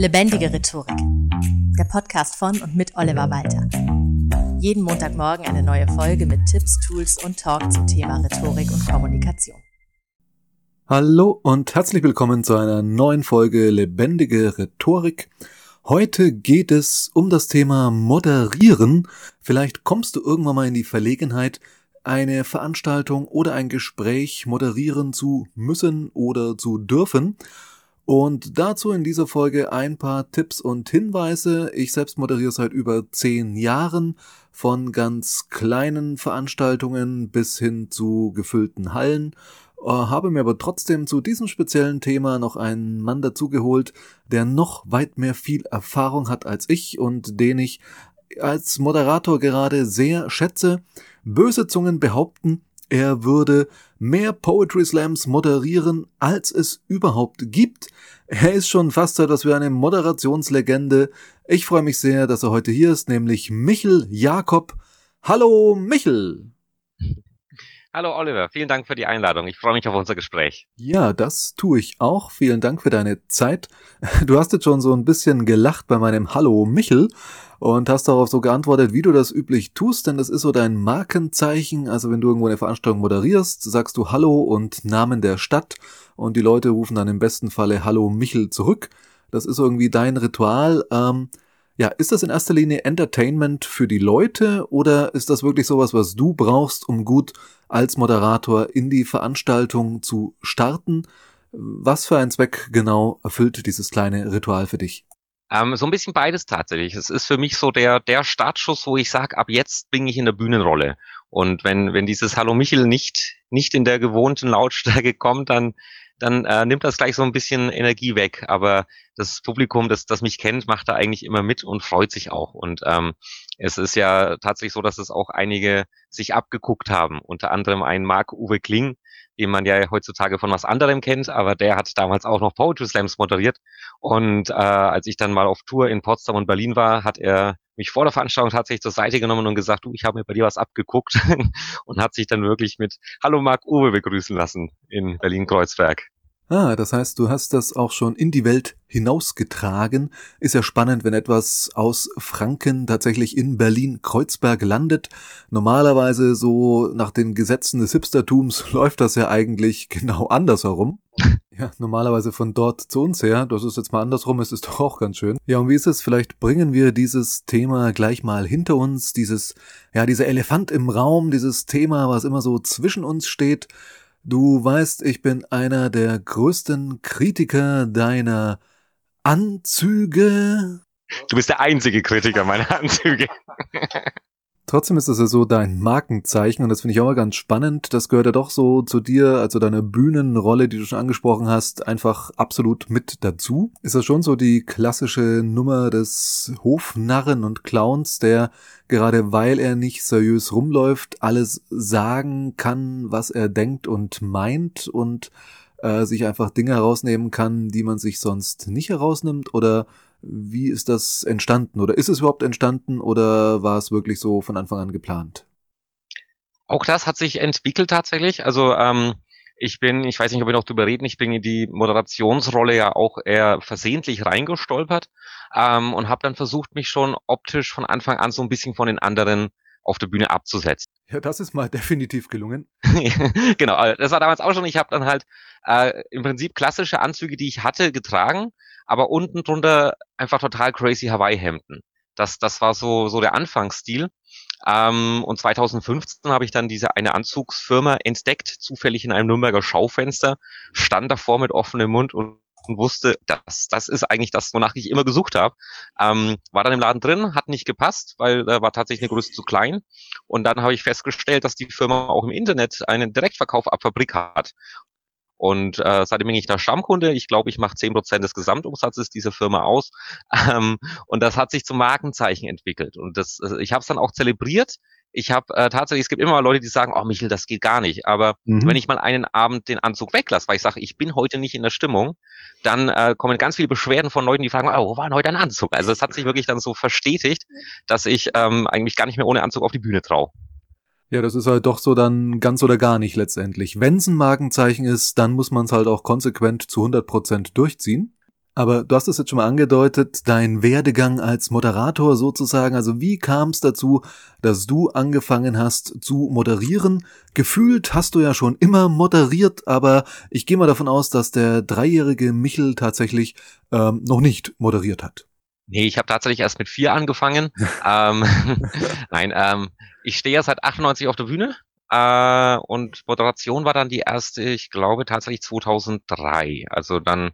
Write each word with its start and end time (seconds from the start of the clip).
Lebendige 0.00 0.50
Rhetorik. 0.50 0.96
Der 1.78 1.84
Podcast 1.84 2.36
von 2.36 2.58
und 2.62 2.74
mit 2.74 2.96
Oliver 2.96 3.28
Walter. 3.28 3.68
Jeden 4.58 4.82
Montagmorgen 4.82 5.44
eine 5.44 5.62
neue 5.62 5.86
Folge 5.88 6.24
mit 6.24 6.40
Tipps, 6.46 6.80
Tools 6.86 7.22
und 7.22 7.38
Talk 7.38 7.70
zum 7.70 7.86
Thema 7.86 8.16
Rhetorik 8.16 8.72
und 8.72 8.88
Kommunikation. 8.88 9.58
Hallo 10.88 11.38
und 11.42 11.74
herzlich 11.74 12.02
willkommen 12.02 12.44
zu 12.44 12.56
einer 12.56 12.80
neuen 12.80 13.22
Folge 13.22 13.68
Lebendige 13.68 14.56
Rhetorik. 14.56 15.28
Heute 15.84 16.32
geht 16.32 16.72
es 16.72 17.10
um 17.12 17.28
das 17.28 17.48
Thema 17.48 17.90
Moderieren. 17.90 19.06
Vielleicht 19.42 19.84
kommst 19.84 20.16
du 20.16 20.22
irgendwann 20.24 20.56
mal 20.56 20.66
in 20.68 20.72
die 20.72 20.84
Verlegenheit, 20.84 21.60
eine 22.04 22.44
Veranstaltung 22.44 23.28
oder 23.28 23.52
ein 23.52 23.68
Gespräch 23.68 24.46
moderieren 24.46 25.12
zu 25.12 25.46
müssen 25.54 26.08
oder 26.14 26.56
zu 26.56 26.78
dürfen. 26.78 27.36
Und 28.12 28.58
dazu 28.58 28.90
in 28.90 29.04
dieser 29.04 29.28
Folge 29.28 29.70
ein 29.72 29.96
paar 29.96 30.32
Tipps 30.32 30.60
und 30.60 30.90
Hinweise. 30.90 31.70
Ich 31.74 31.92
selbst 31.92 32.18
moderiere 32.18 32.50
seit 32.50 32.72
über 32.72 33.08
zehn 33.12 33.54
Jahren 33.54 34.16
von 34.50 34.90
ganz 34.90 35.48
kleinen 35.48 36.16
Veranstaltungen 36.16 37.28
bis 37.28 37.56
hin 37.56 37.88
zu 37.88 38.32
gefüllten 38.34 38.94
Hallen 38.94 39.36
äh, 39.80 39.88
habe 39.88 40.32
mir 40.32 40.40
aber 40.40 40.58
trotzdem 40.58 41.06
zu 41.06 41.20
diesem 41.20 41.46
speziellen 41.46 42.00
Thema 42.00 42.40
noch 42.40 42.56
einen 42.56 43.00
Mann 43.00 43.22
dazugeholt, 43.22 43.92
der 44.26 44.44
noch 44.44 44.82
weit 44.90 45.16
mehr 45.16 45.34
viel 45.34 45.64
Erfahrung 45.66 46.28
hat 46.28 46.46
als 46.46 46.68
ich 46.68 46.98
und 46.98 47.38
den 47.38 47.60
ich 47.60 47.78
als 48.40 48.80
Moderator 48.80 49.38
gerade 49.38 49.86
sehr 49.86 50.30
schätze. 50.30 50.82
Böse 51.22 51.68
Zungen 51.68 52.00
behaupten, 52.00 52.62
er 52.90 53.24
würde 53.24 53.68
mehr 53.98 54.32
Poetry 54.32 54.84
Slams 54.84 55.26
moderieren, 55.26 56.06
als 56.18 56.52
es 56.52 56.82
überhaupt 56.88 57.50
gibt. 57.52 57.88
Er 58.26 58.52
ist 58.52 58.68
schon 58.68 58.90
fast 58.90 59.16
so 59.16 59.22
etwas 59.22 59.44
wie 59.44 59.52
eine 59.54 59.70
Moderationslegende. 59.70 61.10
Ich 61.46 61.66
freue 61.66 61.82
mich 61.82 61.98
sehr, 61.98 62.26
dass 62.26 62.42
er 62.42 62.50
heute 62.50 62.70
hier 62.70 62.92
ist, 62.92 63.08
nämlich 63.08 63.50
Michel 63.50 64.06
Jakob. 64.10 64.74
Hallo 65.22 65.74
Michel! 65.74 66.50
Hallo 67.92 68.16
Oliver, 68.16 68.48
vielen 68.52 68.68
Dank 68.68 68.86
für 68.86 68.94
die 68.94 69.06
Einladung. 69.06 69.48
Ich 69.48 69.58
freue 69.58 69.72
mich 69.72 69.88
auf 69.88 69.96
unser 69.96 70.14
Gespräch. 70.14 70.68
Ja, 70.76 71.12
das 71.12 71.54
tue 71.54 71.80
ich 71.80 71.96
auch. 71.98 72.30
Vielen 72.30 72.60
Dank 72.60 72.82
für 72.82 72.90
deine 72.90 73.26
Zeit. 73.26 73.66
Du 74.24 74.38
hast 74.38 74.52
jetzt 74.52 74.62
schon 74.62 74.80
so 74.80 74.94
ein 74.94 75.04
bisschen 75.04 75.44
gelacht 75.44 75.88
bei 75.88 75.98
meinem 75.98 76.32
Hallo 76.32 76.66
Michel 76.66 77.08
und 77.58 77.88
hast 77.88 78.06
darauf 78.06 78.28
so 78.28 78.40
geantwortet, 78.40 78.92
wie 78.92 79.02
du 79.02 79.10
das 79.10 79.32
üblich 79.32 79.74
tust, 79.74 80.06
denn 80.06 80.18
das 80.18 80.28
ist 80.28 80.42
so 80.42 80.52
dein 80.52 80.76
Markenzeichen. 80.76 81.88
Also 81.88 82.12
wenn 82.12 82.20
du 82.20 82.28
irgendwo 82.28 82.46
eine 82.46 82.58
Veranstaltung 82.58 83.00
moderierst, 83.00 83.60
sagst 83.64 83.96
du 83.96 84.12
Hallo 84.12 84.40
und 84.40 84.84
Namen 84.84 85.20
der 85.20 85.36
Stadt 85.36 85.74
und 86.14 86.36
die 86.36 86.42
Leute 86.42 86.68
rufen 86.68 86.94
dann 86.94 87.08
im 87.08 87.18
besten 87.18 87.50
Falle 87.50 87.84
Hallo 87.84 88.08
Michel 88.08 88.50
zurück. 88.50 88.88
Das 89.32 89.46
ist 89.46 89.58
irgendwie 89.58 89.90
dein 89.90 90.16
Ritual. 90.16 90.84
Ähm, 90.92 91.28
ja, 91.80 91.88
ist 91.88 92.12
das 92.12 92.22
in 92.22 92.28
erster 92.28 92.52
Linie 92.52 92.84
Entertainment 92.84 93.64
für 93.64 93.88
die 93.88 93.96
Leute 93.96 94.70
oder 94.70 95.14
ist 95.14 95.30
das 95.30 95.42
wirklich 95.42 95.66
sowas, 95.66 95.94
was 95.94 96.14
du 96.14 96.34
brauchst, 96.34 96.86
um 96.86 97.06
gut 97.06 97.32
als 97.70 97.96
Moderator 97.96 98.68
in 98.76 98.90
die 98.90 99.06
Veranstaltung 99.06 100.02
zu 100.02 100.36
starten? 100.42 101.04
Was 101.52 102.04
für 102.04 102.18
ein 102.18 102.30
Zweck 102.30 102.68
genau 102.70 103.18
erfüllt 103.24 103.64
dieses 103.64 103.88
kleine 103.88 104.30
Ritual 104.30 104.66
für 104.66 104.76
dich? 104.76 105.06
Ähm, 105.50 105.74
so 105.74 105.86
ein 105.86 105.90
bisschen 105.90 106.12
beides 106.12 106.44
tatsächlich. 106.44 106.94
Es 106.94 107.08
ist 107.08 107.24
für 107.24 107.38
mich 107.38 107.56
so 107.56 107.70
der, 107.70 107.98
der 107.98 108.24
Startschuss, 108.24 108.86
wo 108.86 108.98
ich 108.98 109.10
sage, 109.10 109.38
ab 109.38 109.48
jetzt 109.48 109.90
bin 109.90 110.06
ich 110.06 110.18
in 110.18 110.26
der 110.26 110.32
Bühnenrolle. 110.32 110.98
Und 111.30 111.64
wenn, 111.64 111.94
wenn 111.94 112.04
dieses 112.04 112.36
Hallo 112.36 112.52
Michel 112.52 112.86
nicht, 112.86 113.36
nicht 113.48 113.72
in 113.72 113.86
der 113.86 113.98
gewohnten 113.98 114.48
Lautstärke 114.48 115.14
kommt, 115.14 115.48
dann 115.48 115.72
dann 116.20 116.44
äh, 116.44 116.64
nimmt 116.66 116.84
das 116.84 116.96
gleich 116.96 117.16
so 117.16 117.22
ein 117.22 117.32
bisschen 117.32 117.70
Energie 117.70 118.14
weg. 118.14 118.44
Aber 118.48 118.86
das 119.16 119.40
Publikum, 119.42 119.88
das, 119.88 120.06
das 120.06 120.22
mich 120.22 120.38
kennt, 120.38 120.68
macht 120.68 120.88
da 120.88 120.94
eigentlich 120.94 121.24
immer 121.24 121.42
mit 121.42 121.64
und 121.64 121.82
freut 121.82 122.10
sich 122.12 122.30
auch. 122.30 122.54
Und 122.54 122.82
ähm, 122.84 123.14
es 123.58 123.78
ist 123.78 123.96
ja 123.96 124.36
tatsächlich 124.36 124.72
so, 124.72 124.82
dass 124.82 124.98
es 124.98 125.10
auch 125.10 125.30
einige 125.30 125.84
sich 126.08 126.34
abgeguckt 126.34 126.90
haben. 126.90 127.20
Unter 127.20 127.50
anderem 127.50 127.82
ein 127.82 128.04
Marc-Uwe 128.04 128.60
Kling, 128.60 128.96
den 129.38 129.50
man 129.50 129.64
ja 129.64 129.90
heutzutage 129.90 130.38
von 130.38 130.50
was 130.50 130.64
anderem 130.64 131.00
kennt, 131.00 131.28
aber 131.30 131.54
der 131.54 131.76
hat 131.76 131.90
damals 131.96 132.24
auch 132.24 132.40
noch 132.40 132.54
Poetry 132.54 132.86
Slams 132.86 133.18
moderiert. 133.18 133.56
Und 133.98 134.50
äh, 134.50 134.52
als 134.52 135.06
ich 135.06 135.16
dann 135.16 135.32
mal 135.32 135.46
auf 135.46 135.60
Tour 135.66 135.88
in 135.88 136.02
Potsdam 136.02 136.36
und 136.36 136.46
Berlin 136.46 136.76
war, 136.76 137.04
hat 137.04 137.18
er 137.18 137.56
mich 137.80 137.90
vor 137.90 138.04
der 138.04 138.12
Veranstaltung 138.12 138.50
tatsächlich 138.50 138.82
zur 138.82 138.92
Seite 138.92 139.20
genommen 139.20 139.46
und 139.46 139.54
gesagt, 139.54 139.86
du, 139.86 139.92
ich 139.94 140.04
habe 140.04 140.18
mir 140.18 140.24
bei 140.24 140.34
dir 140.34 140.44
was 140.44 140.58
abgeguckt 140.58 141.18
und 141.86 142.00
hat 142.00 142.14
sich 142.14 142.26
dann 142.26 142.42
wirklich 142.42 142.76
mit 142.78 142.96
Hallo 143.22 143.40
Marc 143.40 143.66
Uwe 143.66 143.90
begrüßen 143.90 144.36
lassen 144.36 144.70
in 144.88 145.16
Berlin-Kreuzberg. 145.18 146.08
Ah, 146.50 146.74
das 146.74 146.92
heißt, 146.92 147.16
du 147.20 147.28
hast 147.28 147.52
das 147.52 147.76
auch 147.76 147.92
schon 147.92 148.16
in 148.16 148.32
die 148.32 148.44
Welt 148.44 148.76
hinausgetragen. 148.88 150.10
Ist 150.40 150.56
ja 150.56 150.64
spannend, 150.64 151.04
wenn 151.04 151.14
etwas 151.14 151.70
aus 151.74 152.10
Franken 152.18 152.88
tatsächlich 152.88 153.38
in 153.38 153.56
Berlin-Kreuzberg 153.56 154.60
landet. 154.62 155.10
Normalerweise 155.50 156.34
so 156.34 156.88
nach 156.88 157.12
den 157.12 157.36
Gesetzen 157.36 157.78
des 157.78 157.92
Hipstertums 157.92 158.64
läuft 158.72 159.00
das 159.00 159.14
ja 159.14 159.28
eigentlich 159.28 159.88
genau 159.88 160.26
andersherum. 160.26 160.98
Ja, 161.58 161.70
normalerweise 161.76 162.32
von 162.32 162.54
dort 162.54 162.80
zu 162.80 163.02
uns 163.02 163.22
her. 163.22 163.44
Das 163.44 163.64
ist 163.64 163.76
jetzt 163.76 163.92
mal 163.92 164.00
andersrum, 164.00 164.40
es 164.40 164.50
ist 164.50 164.66
doch 164.66 164.80
auch 164.80 164.98
ganz 164.98 165.18
schön. 165.18 165.36
Ja, 165.44 165.58
und 165.58 165.68
wie 165.68 165.74
ist 165.74 165.86
es? 165.86 166.00
Vielleicht 166.00 166.40
bringen 166.40 166.72
wir 166.72 166.90
dieses 166.90 167.44
Thema 167.44 167.92
gleich 167.92 168.22
mal 168.22 168.46
hinter 168.46 168.76
uns. 168.76 169.12
Dieses, 169.12 169.54
ja, 169.92 170.06
dieser 170.06 170.26
Elefant 170.26 170.70
im 170.70 170.88
Raum, 170.88 171.30
dieses 171.30 171.66
Thema, 171.66 172.08
was 172.08 172.24
immer 172.24 172.40
so 172.40 172.58
zwischen 172.60 173.04
uns 173.04 173.26
steht. 173.26 173.68
Du 174.22 174.62
weißt, 174.62 175.02
ich 175.02 175.22
bin 175.22 175.44
einer 175.46 175.88
der 175.88 176.18
größten 176.18 177.00
Kritiker 177.00 177.86
deiner 177.86 178.60
Anzüge. 179.22 180.80
Du 181.28 181.36
bist 181.36 181.48
der 181.48 181.60
einzige 181.60 182.02
Kritiker 182.02 182.44
meiner 182.44 182.70
Anzüge. 182.70 183.28
Trotzdem 184.70 184.96
ist 184.96 185.08
das 185.08 185.18
ja 185.18 185.26
so 185.26 185.44
dein 185.44 185.80
Markenzeichen 185.80 186.62
und 186.62 186.68
das 186.68 186.82
finde 186.82 186.92
ich 186.92 187.00
auch 187.00 187.06
mal 187.06 187.16
ganz 187.16 187.34
spannend. 187.34 187.92
Das 187.92 188.08
gehört 188.08 188.26
ja 188.26 188.30
doch 188.30 188.50
so 188.50 188.82
zu 188.82 189.00
dir, 189.00 189.38
also 189.38 189.58
deiner 189.58 189.82
Bühnenrolle, 189.82 190.68
die 190.68 190.78
du 190.78 190.84
schon 190.84 191.00
angesprochen 191.00 191.48
hast, 191.48 191.88
einfach 191.88 192.30
absolut 192.36 192.88
mit 192.88 193.24
dazu. 193.24 193.72
Ist 193.82 193.96
das 193.96 194.04
schon 194.04 194.22
so 194.22 194.36
die 194.36 194.62
klassische 194.62 195.42
Nummer 195.42 195.90
des 195.90 196.52
Hofnarren 196.62 197.42
und 197.42 197.64
Clowns, 197.64 198.20
der 198.20 198.52
gerade 198.86 199.32
weil 199.32 199.58
er 199.58 199.74
nicht 199.74 200.04
seriös 200.04 200.52
rumläuft, 200.52 201.20
alles 201.20 201.62
sagen 201.70 202.54
kann, 202.56 203.10
was 203.10 203.30
er 203.30 203.48
denkt 203.48 203.88
und 203.88 204.22
meint 204.22 204.86
und 204.86 205.32
äh, 205.78 206.04
sich 206.04 206.26
einfach 206.26 206.50
Dinge 206.50 206.74
herausnehmen 206.74 207.32
kann, 207.32 207.70
die 207.70 207.82
man 207.82 207.98
sich 207.98 208.20
sonst 208.20 208.68
nicht 208.68 208.90
herausnimmt? 208.90 209.52
Oder 209.52 209.88
wie 210.22 210.68
ist 210.68 210.88
das 210.88 211.22
entstanden? 211.24 211.80
Oder 211.80 211.96
ist 211.96 212.08
es 212.08 212.18
überhaupt 212.18 212.42
entstanden 212.42 213.00
oder 213.00 213.62
war 213.62 213.78
es 213.78 213.90
wirklich 213.90 214.20
so 214.20 214.40
von 214.40 214.56
Anfang 214.56 214.78
an 214.78 214.92
geplant? 214.92 215.46
Auch 216.66 216.84
das 216.84 217.06
hat 217.06 217.16
sich 217.16 217.40
entwickelt 217.40 217.90
tatsächlich. 217.90 218.44
Also 218.44 218.74
ähm, 218.74 219.14
ich 219.56 219.80
bin, 219.80 220.04
ich 220.04 220.18
weiß 220.18 220.32
nicht, 220.32 220.40
ob 220.40 220.48
wir 220.48 220.52
noch 220.52 220.64
drüber 220.64 220.86
reden, 220.86 221.04
ich 221.04 221.18
bin 221.18 221.32
in 221.32 221.42
die 221.42 221.68
Moderationsrolle 221.70 222.74
ja 222.74 222.94
auch 222.94 223.18
eher 223.24 223.60
versehentlich 223.60 224.24
reingestolpert 224.24 225.10
ähm, 225.54 225.94
und 225.94 226.08
habe 226.08 226.20
dann 226.22 226.34
versucht, 226.34 226.74
mich 226.74 226.88
schon 226.88 227.16
optisch 227.26 227.72
von 227.72 227.84
Anfang 227.84 228.18
an 228.18 228.30
so 228.30 228.42
ein 228.42 228.48
bisschen 228.48 228.74
von 228.74 228.86
den 228.86 228.98
anderen 228.98 229.48
auf 229.82 229.98
der 229.98 230.06
Bühne 230.06 230.30
abzusetzen. 230.30 230.92
Ja, 231.10 231.20
das 231.20 231.40
ist 231.40 231.54
mal 231.54 231.68
definitiv 231.70 232.28
gelungen. 232.28 232.68
genau, 233.58 233.74
also 233.74 233.96
das 233.96 234.12
war 234.12 234.20
damals 234.20 234.40
auch 234.40 234.54
schon. 234.54 234.64
Ich 234.64 234.76
habe 234.76 234.88
dann 234.90 235.04
halt 235.04 235.24
äh, 235.66 236.02
im 236.10 236.22
Prinzip 236.22 236.54
klassische 236.54 237.00
Anzüge, 237.00 237.36
die 237.36 237.48
ich 237.48 237.62
hatte, 237.62 237.92
getragen 237.92 238.52
aber 238.90 239.08
unten 239.10 239.44
drunter 239.44 239.94
einfach 240.16 240.40
total 240.40 240.72
crazy 240.72 241.06
Hawaii-Hemden. 241.06 241.80
Das, 242.16 242.38
das 242.38 242.60
war 242.60 242.74
so, 242.74 243.06
so 243.06 243.20
der 243.20 243.34
Anfangsstil. 243.34 244.08
Ähm, 244.66 245.22
und 245.24 245.38
2015 245.38 246.32
habe 246.32 246.44
ich 246.44 246.50
dann 246.50 246.68
diese 246.68 246.96
eine 246.96 247.14
Anzugsfirma 247.14 247.98
entdeckt, 248.02 248.48
zufällig 248.48 249.04
in 249.04 249.12
einem 249.12 249.28
Nürnberger 249.28 249.62
Schaufenster, 249.62 250.38
stand 250.72 251.08
davor 251.08 251.38
mit 251.38 251.52
offenem 251.52 251.88
Mund 251.92 252.14
und, 252.14 252.40
wusste, 252.66 253.16
das, 253.26 253.68
das 253.68 253.88
ist 253.88 254.04
eigentlich 254.04 254.30
das, 254.32 254.52
wonach 254.52 254.74
ich 254.74 254.90
immer 254.90 255.04
gesucht 255.04 255.34
habe. 255.34 255.54
Ähm, 255.98 256.36
war 256.52 256.62
dann 256.62 256.72
im 256.72 256.80
Laden 256.80 257.00
drin, 257.00 257.34
hat 257.34 257.48
nicht 257.48 257.66
gepasst, 257.66 258.14
weil 258.18 258.44
da 258.44 258.60
war 258.60 258.72
tatsächlich 258.72 259.02
eine 259.02 259.08
Größe 259.08 259.32
zu 259.32 259.42
klein. 259.42 259.80
Und 260.26 260.44
dann 260.44 260.60
habe 260.62 260.74
ich 260.74 260.82
festgestellt, 260.82 261.44
dass 261.44 261.54
die 261.54 261.70
Firma 261.70 262.08
auch 262.08 262.24
im 262.24 262.30
Internet 262.30 262.88
einen 262.88 263.12
Direktverkauf 263.12 263.72
ab 263.72 263.82
Fabrik 263.82 264.14
hat. 264.14 264.52
Und 265.40 265.78
äh, 265.78 266.04
seitdem 266.04 266.26
bin 266.26 266.36
ich 266.36 266.44
da 266.44 266.58
Stammkunde. 266.58 267.14
Ich 267.14 267.26
glaube, 267.26 267.48
ich 267.48 267.56
mache 267.56 267.74
zehn 267.74 267.94
Prozent 267.94 268.22
des 268.22 268.34
Gesamtumsatzes 268.34 269.08
dieser 269.08 269.32
Firma 269.32 269.62
aus. 269.62 269.90
Ähm, 270.50 270.78
und 271.06 271.22
das 271.22 271.36
hat 271.36 271.50
sich 271.50 271.64
zum 271.64 271.76
Markenzeichen 271.78 272.48
entwickelt. 272.48 272.96
Und 272.96 273.16
das, 273.16 273.38
äh, 273.44 273.62
ich 273.62 273.72
habe 273.72 273.80
es 273.80 273.86
dann 273.86 273.98
auch 273.98 274.10
zelebriert. 274.10 274.76
Ich 275.12 275.30
habe 275.30 275.54
äh, 275.54 275.68
tatsächlich, 275.68 276.04
es 276.04 276.08
gibt 276.08 276.22
immer 276.22 276.32
mal 276.32 276.40
Leute, 276.40 276.60
die 276.60 276.68
sagen, 276.68 276.92
oh 276.96 277.04
Michel, 277.04 277.28
das 277.28 277.46
geht 277.46 277.60
gar 277.60 277.80
nicht. 277.80 278.06
Aber 278.06 278.36
mhm. 278.44 278.66
wenn 278.66 278.76
ich 278.76 278.88
mal 278.88 278.98
einen 278.98 279.24
Abend 279.26 279.68
den 279.68 279.78
Anzug 279.78 280.12
weglasse, 280.12 280.48
weil 280.48 280.56
ich 280.56 280.62
sage, 280.62 280.80
ich 280.80 280.96
bin 280.96 281.14
heute 281.14 281.38
nicht 281.38 281.54
in 281.54 281.62
der 281.62 281.70
Stimmung, 281.70 282.16
dann 282.62 282.88
äh, 282.88 283.14
kommen 283.16 283.38
ganz 283.38 283.56
viele 283.56 283.68
Beschwerden 283.68 284.10
von 284.10 284.24
Leuten, 284.24 284.42
die 284.42 284.50
fragen, 284.50 284.68
oh, 284.68 284.88
wo 284.88 284.96
war 284.96 285.08
denn 285.08 285.14
heute 285.14 285.28
ein 285.28 285.36
Anzug? 285.36 285.76
Also 285.76 285.92
es 285.92 286.02
hat 286.02 286.14
sich 286.14 286.24
wirklich 286.24 286.46
dann 286.46 286.60
so 286.60 286.74
verstetigt, 286.74 287.44
dass 287.86 288.06
ich 288.06 288.30
ähm, 288.34 288.66
eigentlich 288.66 288.96
gar 288.96 289.06
nicht 289.06 289.16
mehr 289.16 289.26
ohne 289.26 289.42
Anzug 289.42 289.62
auf 289.62 289.72
die 289.72 289.78
Bühne 289.78 290.02
traue. 290.02 290.30
Ja, 291.12 291.22
das 291.22 291.34
ist 291.34 291.48
halt 291.48 291.66
doch 291.66 291.78
so 291.78 291.94
dann 291.94 292.38
ganz 292.38 292.62
oder 292.62 292.78
gar 292.78 293.00
nicht 293.00 293.16
letztendlich. 293.16 293.80
Wenn 293.80 293.96
es 293.96 294.06
ein 294.06 294.14
Markenzeichen 294.14 294.84
ist, 294.84 295.18
dann 295.18 295.32
muss 295.32 295.50
man 295.50 295.64
es 295.64 295.72
halt 295.72 295.88
auch 295.88 296.04
konsequent 296.04 296.70
zu 296.70 296.84
100% 296.84 297.52
durchziehen. 297.52 298.14
Aber 298.54 298.84
du 298.84 298.94
hast 298.94 299.08
es 299.08 299.18
jetzt 299.18 299.30
schon 299.30 299.38
mal 299.38 299.46
angedeutet, 299.46 300.28
dein 300.28 300.62
Werdegang 300.62 301.18
als 301.18 301.50
Moderator 301.50 302.16
sozusagen. 302.16 302.76
Also 302.76 303.00
wie 303.00 303.18
kam 303.18 303.50
es 303.50 303.60
dazu, 303.60 304.02
dass 304.40 304.66
du 304.66 304.88
angefangen 304.90 305.58
hast 305.58 305.96
zu 306.00 306.28
moderieren? 306.30 307.04
Gefühlt 307.34 307.92
hast 307.92 308.14
du 308.14 308.20
ja 308.20 308.32
schon 308.32 308.56
immer 308.60 308.88
moderiert, 308.88 309.66
aber 309.66 310.04
ich 310.30 310.46
gehe 310.46 310.56
mal 310.56 310.66
davon 310.66 310.88
aus, 310.88 311.10
dass 311.10 311.32
der 311.32 311.62
dreijährige 311.62 312.32
Michel 312.32 312.74
tatsächlich 312.76 313.34
ähm, 313.72 314.02
noch 314.06 314.20
nicht 314.20 314.54
moderiert 314.58 315.02
hat. 315.02 315.29
Nee, 315.70 315.86
ich 315.86 315.98
habe 315.98 316.06
tatsächlich 316.06 316.40
erst 316.40 316.58
mit 316.58 316.68
vier 316.68 316.92
angefangen. 316.92 317.50
ähm, 317.86 318.24
Nein, 319.10 319.32
ähm, 319.34 319.70
ich 320.02 320.18
stehe 320.18 320.34
ja 320.34 320.42
seit 320.42 320.64
98 320.64 321.06
auf 321.08 321.16
der 321.16 321.24
Bühne 321.24 321.56
äh, 321.90 322.56
und 322.56 323.02
Moderation 323.06 323.64
war 323.64 323.72
dann 323.74 323.88
die 323.88 324.02
erste, 324.06 324.42
ich 324.42 324.70
glaube 324.70 325.04
tatsächlich 325.04 325.42
2003. 325.42 326.66
Also 326.70 327.00
dann 327.00 327.30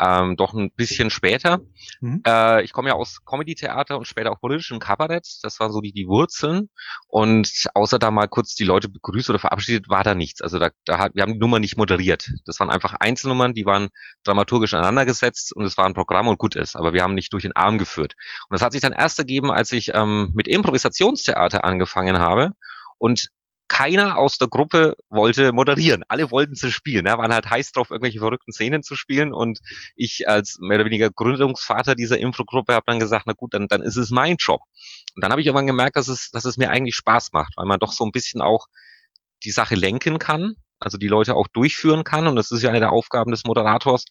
ähm, 0.00 0.36
doch 0.36 0.54
ein 0.54 0.70
bisschen 0.72 1.10
später. 1.10 1.60
Mhm. 2.00 2.22
Äh, 2.26 2.62
ich 2.62 2.72
komme 2.72 2.88
ja 2.88 2.94
aus 2.94 3.24
Comedy-Theater 3.24 3.98
und 3.98 4.06
später 4.06 4.30
auch 4.30 4.40
politischem 4.40 4.78
Kabarett. 4.78 5.26
Das 5.42 5.60
waren 5.60 5.72
so 5.72 5.80
die, 5.80 5.92
die 5.92 6.06
Wurzeln. 6.06 6.70
Und 7.08 7.68
außer 7.74 7.98
da 7.98 8.10
mal 8.10 8.26
kurz 8.26 8.54
die 8.54 8.64
Leute 8.64 8.88
begrüßt 8.88 9.30
oder 9.30 9.38
verabschiedet, 9.38 9.88
war 9.88 10.02
da 10.04 10.14
nichts. 10.14 10.40
Also 10.40 10.58
da, 10.58 10.70
da 10.84 10.98
hat, 10.98 11.14
wir 11.14 11.22
haben 11.22 11.34
die 11.34 11.38
Nummer 11.38 11.58
nicht 11.58 11.76
moderiert. 11.76 12.30
Das 12.46 12.58
waren 12.60 12.70
einfach 12.70 12.94
Einzelnummern, 12.94 13.54
die 13.54 13.66
waren 13.66 13.88
dramaturgisch 14.24 14.74
aneinandergesetzt 14.74 15.54
und 15.54 15.64
es 15.64 15.76
war 15.76 15.86
ein 15.86 15.94
Programm 15.94 16.28
und 16.28 16.38
gut 16.38 16.56
ist. 16.56 16.76
Aber 16.76 16.92
wir 16.92 17.02
haben 17.02 17.14
nicht 17.14 17.32
durch 17.32 17.42
den 17.42 17.54
Arm 17.54 17.78
geführt. 17.78 18.14
Und 18.48 18.54
das 18.54 18.62
hat 18.62 18.72
sich 18.72 18.80
dann 18.80 18.92
erst 18.92 19.18
ergeben, 19.18 19.50
als 19.50 19.72
ich 19.72 19.92
ähm, 19.94 20.30
mit 20.34 20.48
Improvisationstheater 20.48 21.64
angefangen 21.64 22.18
habe. 22.18 22.52
Und 22.98 23.28
keiner 23.68 24.18
aus 24.18 24.38
der 24.38 24.48
Gruppe 24.48 24.96
wollte 25.08 25.52
moderieren. 25.52 26.04
Alle 26.08 26.30
wollten 26.30 26.54
zu 26.54 26.70
spielen, 26.70 27.04
ne? 27.04 27.16
waren 27.16 27.32
halt 27.32 27.48
heiß 27.48 27.72
drauf, 27.72 27.90
irgendwelche 27.90 28.18
verrückten 28.18 28.52
Szenen 28.52 28.82
zu 28.82 28.96
spielen. 28.96 29.32
Und 29.32 29.60
ich 29.96 30.28
als 30.28 30.58
mehr 30.60 30.76
oder 30.76 30.84
weniger 30.84 31.10
Gründungsvater 31.10 31.94
dieser 31.94 32.18
Infogruppe 32.18 32.74
habe 32.74 32.84
dann 32.86 33.00
gesagt, 33.00 33.24
na 33.26 33.32
gut, 33.32 33.54
dann, 33.54 33.68
dann 33.68 33.82
ist 33.82 33.96
es 33.96 34.10
mein 34.10 34.36
Job. 34.38 34.60
Und 35.14 35.24
dann 35.24 35.30
habe 35.30 35.40
ich 35.40 35.46
irgendwann 35.46 35.66
gemerkt, 35.66 35.96
dass 35.96 36.08
es, 36.08 36.30
dass 36.30 36.44
es 36.44 36.56
mir 36.56 36.70
eigentlich 36.70 36.96
Spaß 36.96 37.32
macht, 37.32 37.54
weil 37.56 37.66
man 37.66 37.78
doch 37.78 37.92
so 37.92 38.04
ein 38.04 38.12
bisschen 38.12 38.42
auch 38.42 38.66
die 39.44 39.50
Sache 39.50 39.74
lenken 39.74 40.18
kann, 40.18 40.54
also 40.78 40.98
die 40.98 41.08
Leute 41.08 41.34
auch 41.34 41.48
durchführen 41.48 42.04
kann. 42.04 42.26
Und 42.26 42.36
das 42.36 42.50
ist 42.50 42.62
ja 42.62 42.70
eine 42.70 42.80
der 42.80 42.92
Aufgaben 42.92 43.30
des 43.30 43.44
Moderators. 43.44 44.04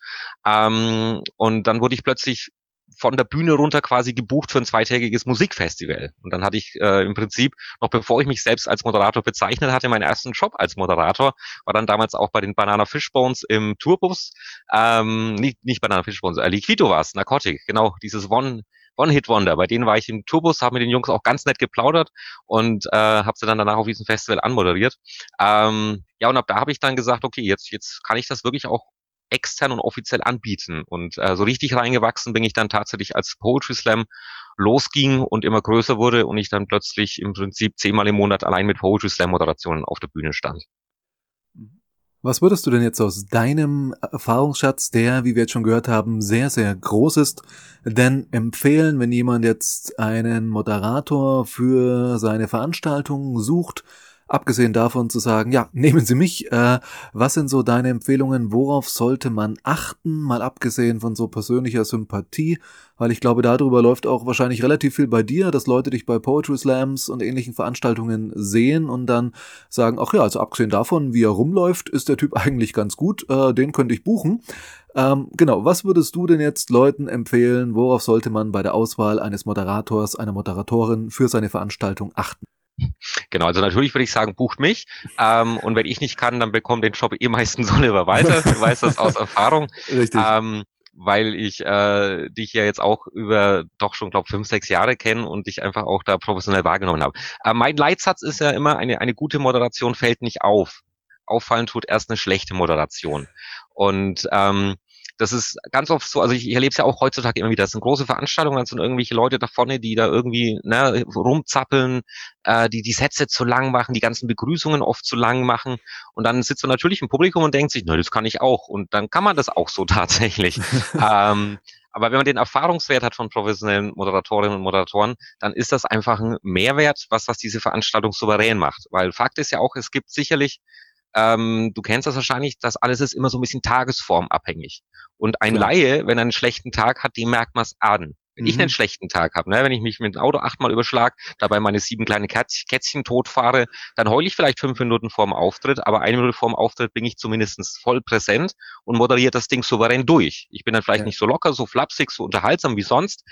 Ähm, 0.45 1.21
und 1.37 1.67
dann 1.67 1.81
wurde 1.81 1.95
ich 1.95 2.03
plötzlich 2.03 2.49
von 2.97 3.17
der 3.17 3.23
Bühne 3.23 3.53
runter 3.53 3.81
quasi 3.81 4.13
gebucht 4.13 4.51
für 4.51 4.59
ein 4.59 4.65
zweitägiges 4.65 5.25
Musikfestival. 5.25 6.13
Und 6.21 6.33
dann 6.33 6.43
hatte 6.43 6.57
ich 6.57 6.75
äh, 6.79 7.03
im 7.05 7.13
Prinzip, 7.13 7.53
noch 7.81 7.89
bevor 7.89 8.21
ich 8.21 8.27
mich 8.27 8.43
selbst 8.43 8.67
als 8.67 8.83
Moderator 8.83 9.23
bezeichnet 9.23 9.71
hatte, 9.71 9.89
meinen 9.89 10.03
ersten 10.03 10.31
Job 10.31 10.53
als 10.55 10.75
Moderator, 10.75 11.33
war 11.65 11.73
dann 11.73 11.85
damals 11.85 12.13
auch 12.13 12.31
bei 12.31 12.41
den 12.41 12.55
Banana 12.55 12.85
Fishbones 12.85 13.43
im 13.47 13.75
Tourbus. 13.79 14.33
Ähm, 14.73 15.35
nicht, 15.35 15.63
nicht 15.63 15.81
Banana 15.81 16.03
Fishbones, 16.03 16.37
äh, 16.37 16.47
Liquido 16.47 16.89
war 16.89 17.01
es, 17.01 17.13
Narcotic, 17.13 17.61
genau, 17.67 17.95
dieses 18.01 18.29
One 18.29 18.63
One-Hit-Wonder. 18.97 19.55
Bei 19.55 19.67
denen 19.67 19.85
war 19.85 19.97
ich 19.97 20.09
im 20.09 20.25
Tourbus, 20.25 20.61
habe 20.61 20.73
mit 20.73 20.83
den 20.83 20.89
Jungs 20.89 21.09
auch 21.09 21.23
ganz 21.23 21.45
nett 21.45 21.59
geplaudert 21.59 22.09
und 22.45 22.85
äh, 22.91 22.97
habe 22.97 23.33
sie 23.35 23.45
dann 23.45 23.57
danach 23.57 23.77
auf 23.77 23.87
diesem 23.87 24.05
Festival 24.05 24.39
anmoderiert. 24.41 24.97
Ähm, 25.39 26.05
ja, 26.19 26.29
und 26.29 26.37
ab 26.37 26.45
da 26.47 26.55
habe 26.55 26.71
ich 26.71 26.79
dann 26.79 26.95
gesagt, 26.95 27.23
okay, 27.23 27.41
jetzt, 27.41 27.71
jetzt 27.71 28.03
kann 28.03 28.17
ich 28.17 28.27
das 28.27 28.43
wirklich 28.43 28.65
auch 28.67 28.85
extern 29.31 29.71
und 29.71 29.79
offiziell 29.79 30.21
anbieten. 30.23 30.83
Und 30.85 31.17
äh, 31.17 31.35
so 31.35 31.43
richtig 31.43 31.73
reingewachsen 31.73 32.33
bin 32.33 32.43
ich 32.43 32.53
dann 32.53 32.69
tatsächlich, 32.69 33.15
als 33.15 33.35
Poetry 33.39 33.73
Slam 33.73 34.05
losging 34.57 35.21
und 35.21 35.45
immer 35.45 35.61
größer 35.61 35.97
wurde 35.97 36.27
und 36.27 36.37
ich 36.37 36.49
dann 36.49 36.67
plötzlich 36.67 37.19
im 37.21 37.33
Prinzip 37.33 37.77
zehnmal 37.77 38.07
im 38.07 38.15
Monat 38.15 38.43
allein 38.43 38.65
mit 38.65 38.77
Poetry 38.77 39.09
Slam 39.09 39.31
Moderationen 39.31 39.85
auf 39.85 39.99
der 39.99 40.07
Bühne 40.07 40.33
stand. 40.33 40.65
Was 42.23 42.43
würdest 42.43 42.67
du 42.67 42.69
denn 42.69 42.83
jetzt 42.83 43.01
aus 43.01 43.25
deinem 43.25 43.95
Erfahrungsschatz, 43.99 44.91
der, 44.91 45.23
wie 45.23 45.33
wir 45.33 45.43
jetzt 45.43 45.53
schon 45.53 45.63
gehört 45.63 45.87
haben, 45.87 46.21
sehr, 46.21 46.51
sehr 46.51 46.75
groß 46.75 47.17
ist, 47.17 47.41
denn 47.83 48.27
empfehlen, 48.31 48.99
wenn 48.99 49.11
jemand 49.11 49.43
jetzt 49.43 49.97
einen 49.97 50.47
Moderator 50.47 51.47
für 51.47 52.19
seine 52.19 52.47
Veranstaltung 52.47 53.39
sucht, 53.39 53.83
Abgesehen 54.31 54.71
davon 54.71 55.09
zu 55.09 55.19
sagen, 55.19 55.51
ja, 55.51 55.67
nehmen 55.73 56.05
Sie 56.05 56.15
mich, 56.15 56.49
äh, 56.53 56.79
was 57.11 57.33
sind 57.33 57.49
so 57.49 57.63
deine 57.63 57.89
Empfehlungen, 57.89 58.53
worauf 58.53 58.87
sollte 58.87 59.29
man 59.29 59.57
achten, 59.63 60.21
mal 60.21 60.41
abgesehen 60.41 61.01
von 61.01 61.15
so 61.15 61.27
persönlicher 61.27 61.83
Sympathie, 61.83 62.57
weil 62.97 63.11
ich 63.11 63.19
glaube, 63.19 63.41
darüber 63.41 63.81
läuft 63.81 64.07
auch 64.07 64.25
wahrscheinlich 64.25 64.63
relativ 64.63 64.95
viel 64.95 65.09
bei 65.09 65.21
dir, 65.21 65.51
dass 65.51 65.67
Leute 65.67 65.89
dich 65.89 66.05
bei 66.05 66.17
Poetry 66.17 66.57
Slams 66.57 67.09
und 67.09 67.21
ähnlichen 67.21 67.53
Veranstaltungen 67.53 68.31
sehen 68.33 68.87
und 68.89 69.07
dann 69.07 69.33
sagen, 69.67 69.97
ach 69.99 70.13
ja, 70.13 70.21
also 70.21 70.39
abgesehen 70.39 70.69
davon, 70.69 71.13
wie 71.13 71.25
er 71.25 71.31
rumläuft, 71.31 71.89
ist 71.89 72.07
der 72.07 72.15
Typ 72.15 72.33
eigentlich 72.37 72.71
ganz 72.71 72.95
gut, 72.95 73.29
äh, 73.29 73.53
den 73.53 73.73
könnte 73.73 73.93
ich 73.93 74.05
buchen. 74.05 74.43
Ähm, 74.95 75.27
genau, 75.35 75.65
was 75.65 75.83
würdest 75.83 76.15
du 76.15 76.25
denn 76.25 76.39
jetzt 76.39 76.69
Leuten 76.69 77.09
empfehlen, 77.09 77.75
worauf 77.75 78.01
sollte 78.01 78.29
man 78.29 78.53
bei 78.53 78.63
der 78.63 78.75
Auswahl 78.75 79.19
eines 79.19 79.43
Moderators, 79.43 80.15
einer 80.15 80.31
Moderatorin 80.31 81.09
für 81.09 81.27
seine 81.27 81.49
Veranstaltung 81.49 82.13
achten? 82.15 82.45
Genau, 83.31 83.45
also 83.45 83.61
natürlich 83.61 83.93
würde 83.95 84.03
ich 84.03 84.11
sagen, 84.11 84.35
bucht 84.35 84.59
mich. 84.59 84.85
Ähm, 85.17 85.57
und 85.57 85.75
wenn 85.75 85.85
ich 85.85 86.01
nicht 86.01 86.17
kann, 86.17 86.39
dann 86.39 86.51
bekommt 86.51 86.83
den 86.83 86.93
Job 86.93 87.15
eh 87.19 87.29
meistens 87.29 87.71
Oliver 87.75 88.05
weiter. 88.05 88.41
Du 88.41 88.61
weißt 88.61 88.83
das 88.83 88.97
aus 88.97 89.15
Erfahrung. 89.15 89.67
Richtig. 89.89 90.21
Ähm, 90.23 90.63
weil 90.93 91.33
ich 91.35 91.65
äh, 91.65 92.29
dich 92.29 92.53
ja 92.53 92.65
jetzt 92.65 92.81
auch 92.81 93.07
über 93.07 93.63
doch 93.77 93.95
schon, 93.95 94.09
glaube 94.09 94.27
fünf, 94.29 94.47
sechs 94.47 94.67
Jahre 94.67 94.97
kenne 94.97 95.27
und 95.27 95.47
dich 95.47 95.63
einfach 95.63 95.83
auch 95.83 96.03
da 96.03 96.17
professionell 96.17 96.65
wahrgenommen 96.65 97.01
habe. 97.01 97.17
Äh, 97.45 97.53
mein 97.53 97.77
Leitsatz 97.77 98.21
ist 98.21 98.41
ja 98.41 98.51
immer, 98.51 98.77
eine, 98.77 98.99
eine 98.99 99.13
gute 99.13 99.39
Moderation 99.39 99.95
fällt 99.95 100.21
nicht 100.21 100.41
auf. 100.41 100.81
Auffallen 101.25 101.65
tut 101.65 101.85
erst 101.87 102.09
eine 102.09 102.17
schlechte 102.17 102.53
Moderation. 102.53 103.27
Und 103.73 104.27
ähm, 104.31 104.75
das 105.21 105.33
ist 105.33 105.57
ganz 105.71 105.91
oft 105.91 106.09
so, 106.09 106.19
also 106.19 106.33
ich, 106.33 106.47
ich 106.47 106.55
erlebe 106.55 106.71
es 106.71 106.77
ja 106.77 106.83
auch 106.83 106.99
heutzutage 106.99 107.39
immer 107.39 107.51
wieder, 107.51 107.63
das 107.63 107.71
sind 107.71 107.81
große 107.81 108.05
Veranstaltungen, 108.05 108.57
dann 108.57 108.65
sind 108.65 108.79
irgendwelche 108.79 109.13
Leute 109.13 109.37
da 109.37 109.47
vorne, 109.47 109.79
die 109.79 109.93
da 109.93 110.07
irgendwie 110.07 110.59
ne, 110.63 111.03
rumzappeln, 111.15 112.01
äh, 112.43 112.69
die 112.69 112.81
die 112.81 112.91
Sätze 112.91 113.27
zu 113.27 113.45
lang 113.45 113.71
machen, 113.71 113.93
die 113.93 113.99
ganzen 113.99 114.27
Begrüßungen 114.27 114.81
oft 114.81 115.05
zu 115.05 115.15
lang 115.15 115.43
machen 115.43 115.77
und 116.15 116.23
dann 116.23 116.41
sitzt 116.41 116.63
man 116.63 116.71
natürlich 116.71 117.01
im 117.01 117.09
Publikum 117.09 117.43
und 117.43 117.53
denkt 117.53 117.71
sich, 117.71 117.83
na, 117.85 117.95
das 117.95 118.09
kann 118.09 118.25
ich 118.25 118.41
auch 118.41 118.67
und 118.67 118.93
dann 118.93 119.09
kann 119.09 119.23
man 119.23 119.35
das 119.35 119.49
auch 119.49 119.69
so 119.69 119.85
tatsächlich. 119.85 120.59
ähm, 120.95 121.59
aber 121.93 122.11
wenn 122.11 122.17
man 122.17 122.25
den 122.25 122.37
Erfahrungswert 122.37 123.03
hat 123.03 123.15
von 123.15 123.29
professionellen 123.29 123.91
Moderatorinnen 123.95 124.55
und 124.55 124.63
Moderatoren, 124.63 125.15
dann 125.39 125.53
ist 125.53 125.71
das 125.71 125.85
einfach 125.85 126.19
ein 126.19 126.37
Mehrwert, 126.41 127.05
was, 127.09 127.27
was 127.27 127.37
diese 127.37 127.59
Veranstaltung 127.59 128.13
souverän 128.13 128.57
macht. 128.57 128.85
Weil 128.91 129.11
Fakt 129.11 129.37
ist 129.39 129.51
ja 129.51 129.59
auch, 129.59 129.75
es 129.75 129.91
gibt 129.91 130.09
sicherlich 130.09 130.61
ähm, 131.15 131.71
du 131.73 131.81
kennst 131.81 132.07
das 132.07 132.15
wahrscheinlich, 132.15 132.57
das 132.59 132.77
alles 132.77 133.01
ist 133.01 133.13
immer 133.13 133.29
so 133.29 133.37
ein 133.37 133.41
bisschen 133.41 133.61
tagesformabhängig. 133.61 134.81
Und 135.17 135.41
ein 135.41 135.55
ja. 135.55 135.61
Laie, 135.61 136.07
wenn 136.07 136.17
er 136.17 136.23
einen 136.23 136.31
schlechten 136.31 136.71
Tag 136.71 137.03
hat, 137.03 137.17
dem 137.17 137.29
merkt 137.29 137.55
man 137.55 137.63
es 137.63 137.75
an. 137.79 138.15
Wenn 138.35 138.43
mhm. 138.43 138.49
ich 138.49 138.59
einen 138.59 138.69
schlechten 138.69 139.09
Tag 139.09 139.35
habe, 139.35 139.49
ne, 139.49 139.63
wenn 139.63 139.71
ich 139.71 139.81
mich 139.81 139.99
mit 139.99 140.15
dem 140.15 140.21
Auto 140.21 140.39
achtmal 140.39 140.71
überschlag, 140.71 141.15
dabei 141.37 141.59
meine 141.59 141.79
sieben 141.79 142.05
kleine 142.05 142.27
Kätzchen, 142.27 142.67
Kätzchen 142.69 143.03
tot 143.03 143.27
fahre, 143.27 143.65
dann 143.95 144.09
heule 144.09 144.27
ich 144.27 144.35
vielleicht 144.35 144.59
fünf 144.59 144.79
Minuten 144.79 145.09
vorm 145.09 145.33
Auftritt, 145.33 145.85
aber 145.85 146.01
eine 146.01 146.17
Minute 146.17 146.33
vorm 146.33 146.55
Auftritt 146.55 146.93
bin 146.93 147.05
ich 147.05 147.17
zumindest 147.17 147.79
voll 147.81 148.01
präsent 148.01 148.53
und 148.83 148.97
moderiere 148.97 149.31
das 149.31 149.47
Ding 149.47 149.63
souverän 149.63 150.05
durch. 150.05 150.47
Ich 150.49 150.63
bin 150.63 150.73
dann 150.73 150.83
vielleicht 150.83 151.01
ja. 151.01 151.05
nicht 151.05 151.17
so 151.17 151.25
locker, 151.25 151.53
so 151.53 151.65
flapsig, 151.65 152.11
so 152.11 152.23
unterhaltsam 152.23 152.77
wie 152.77 152.83
sonst, 152.83 153.23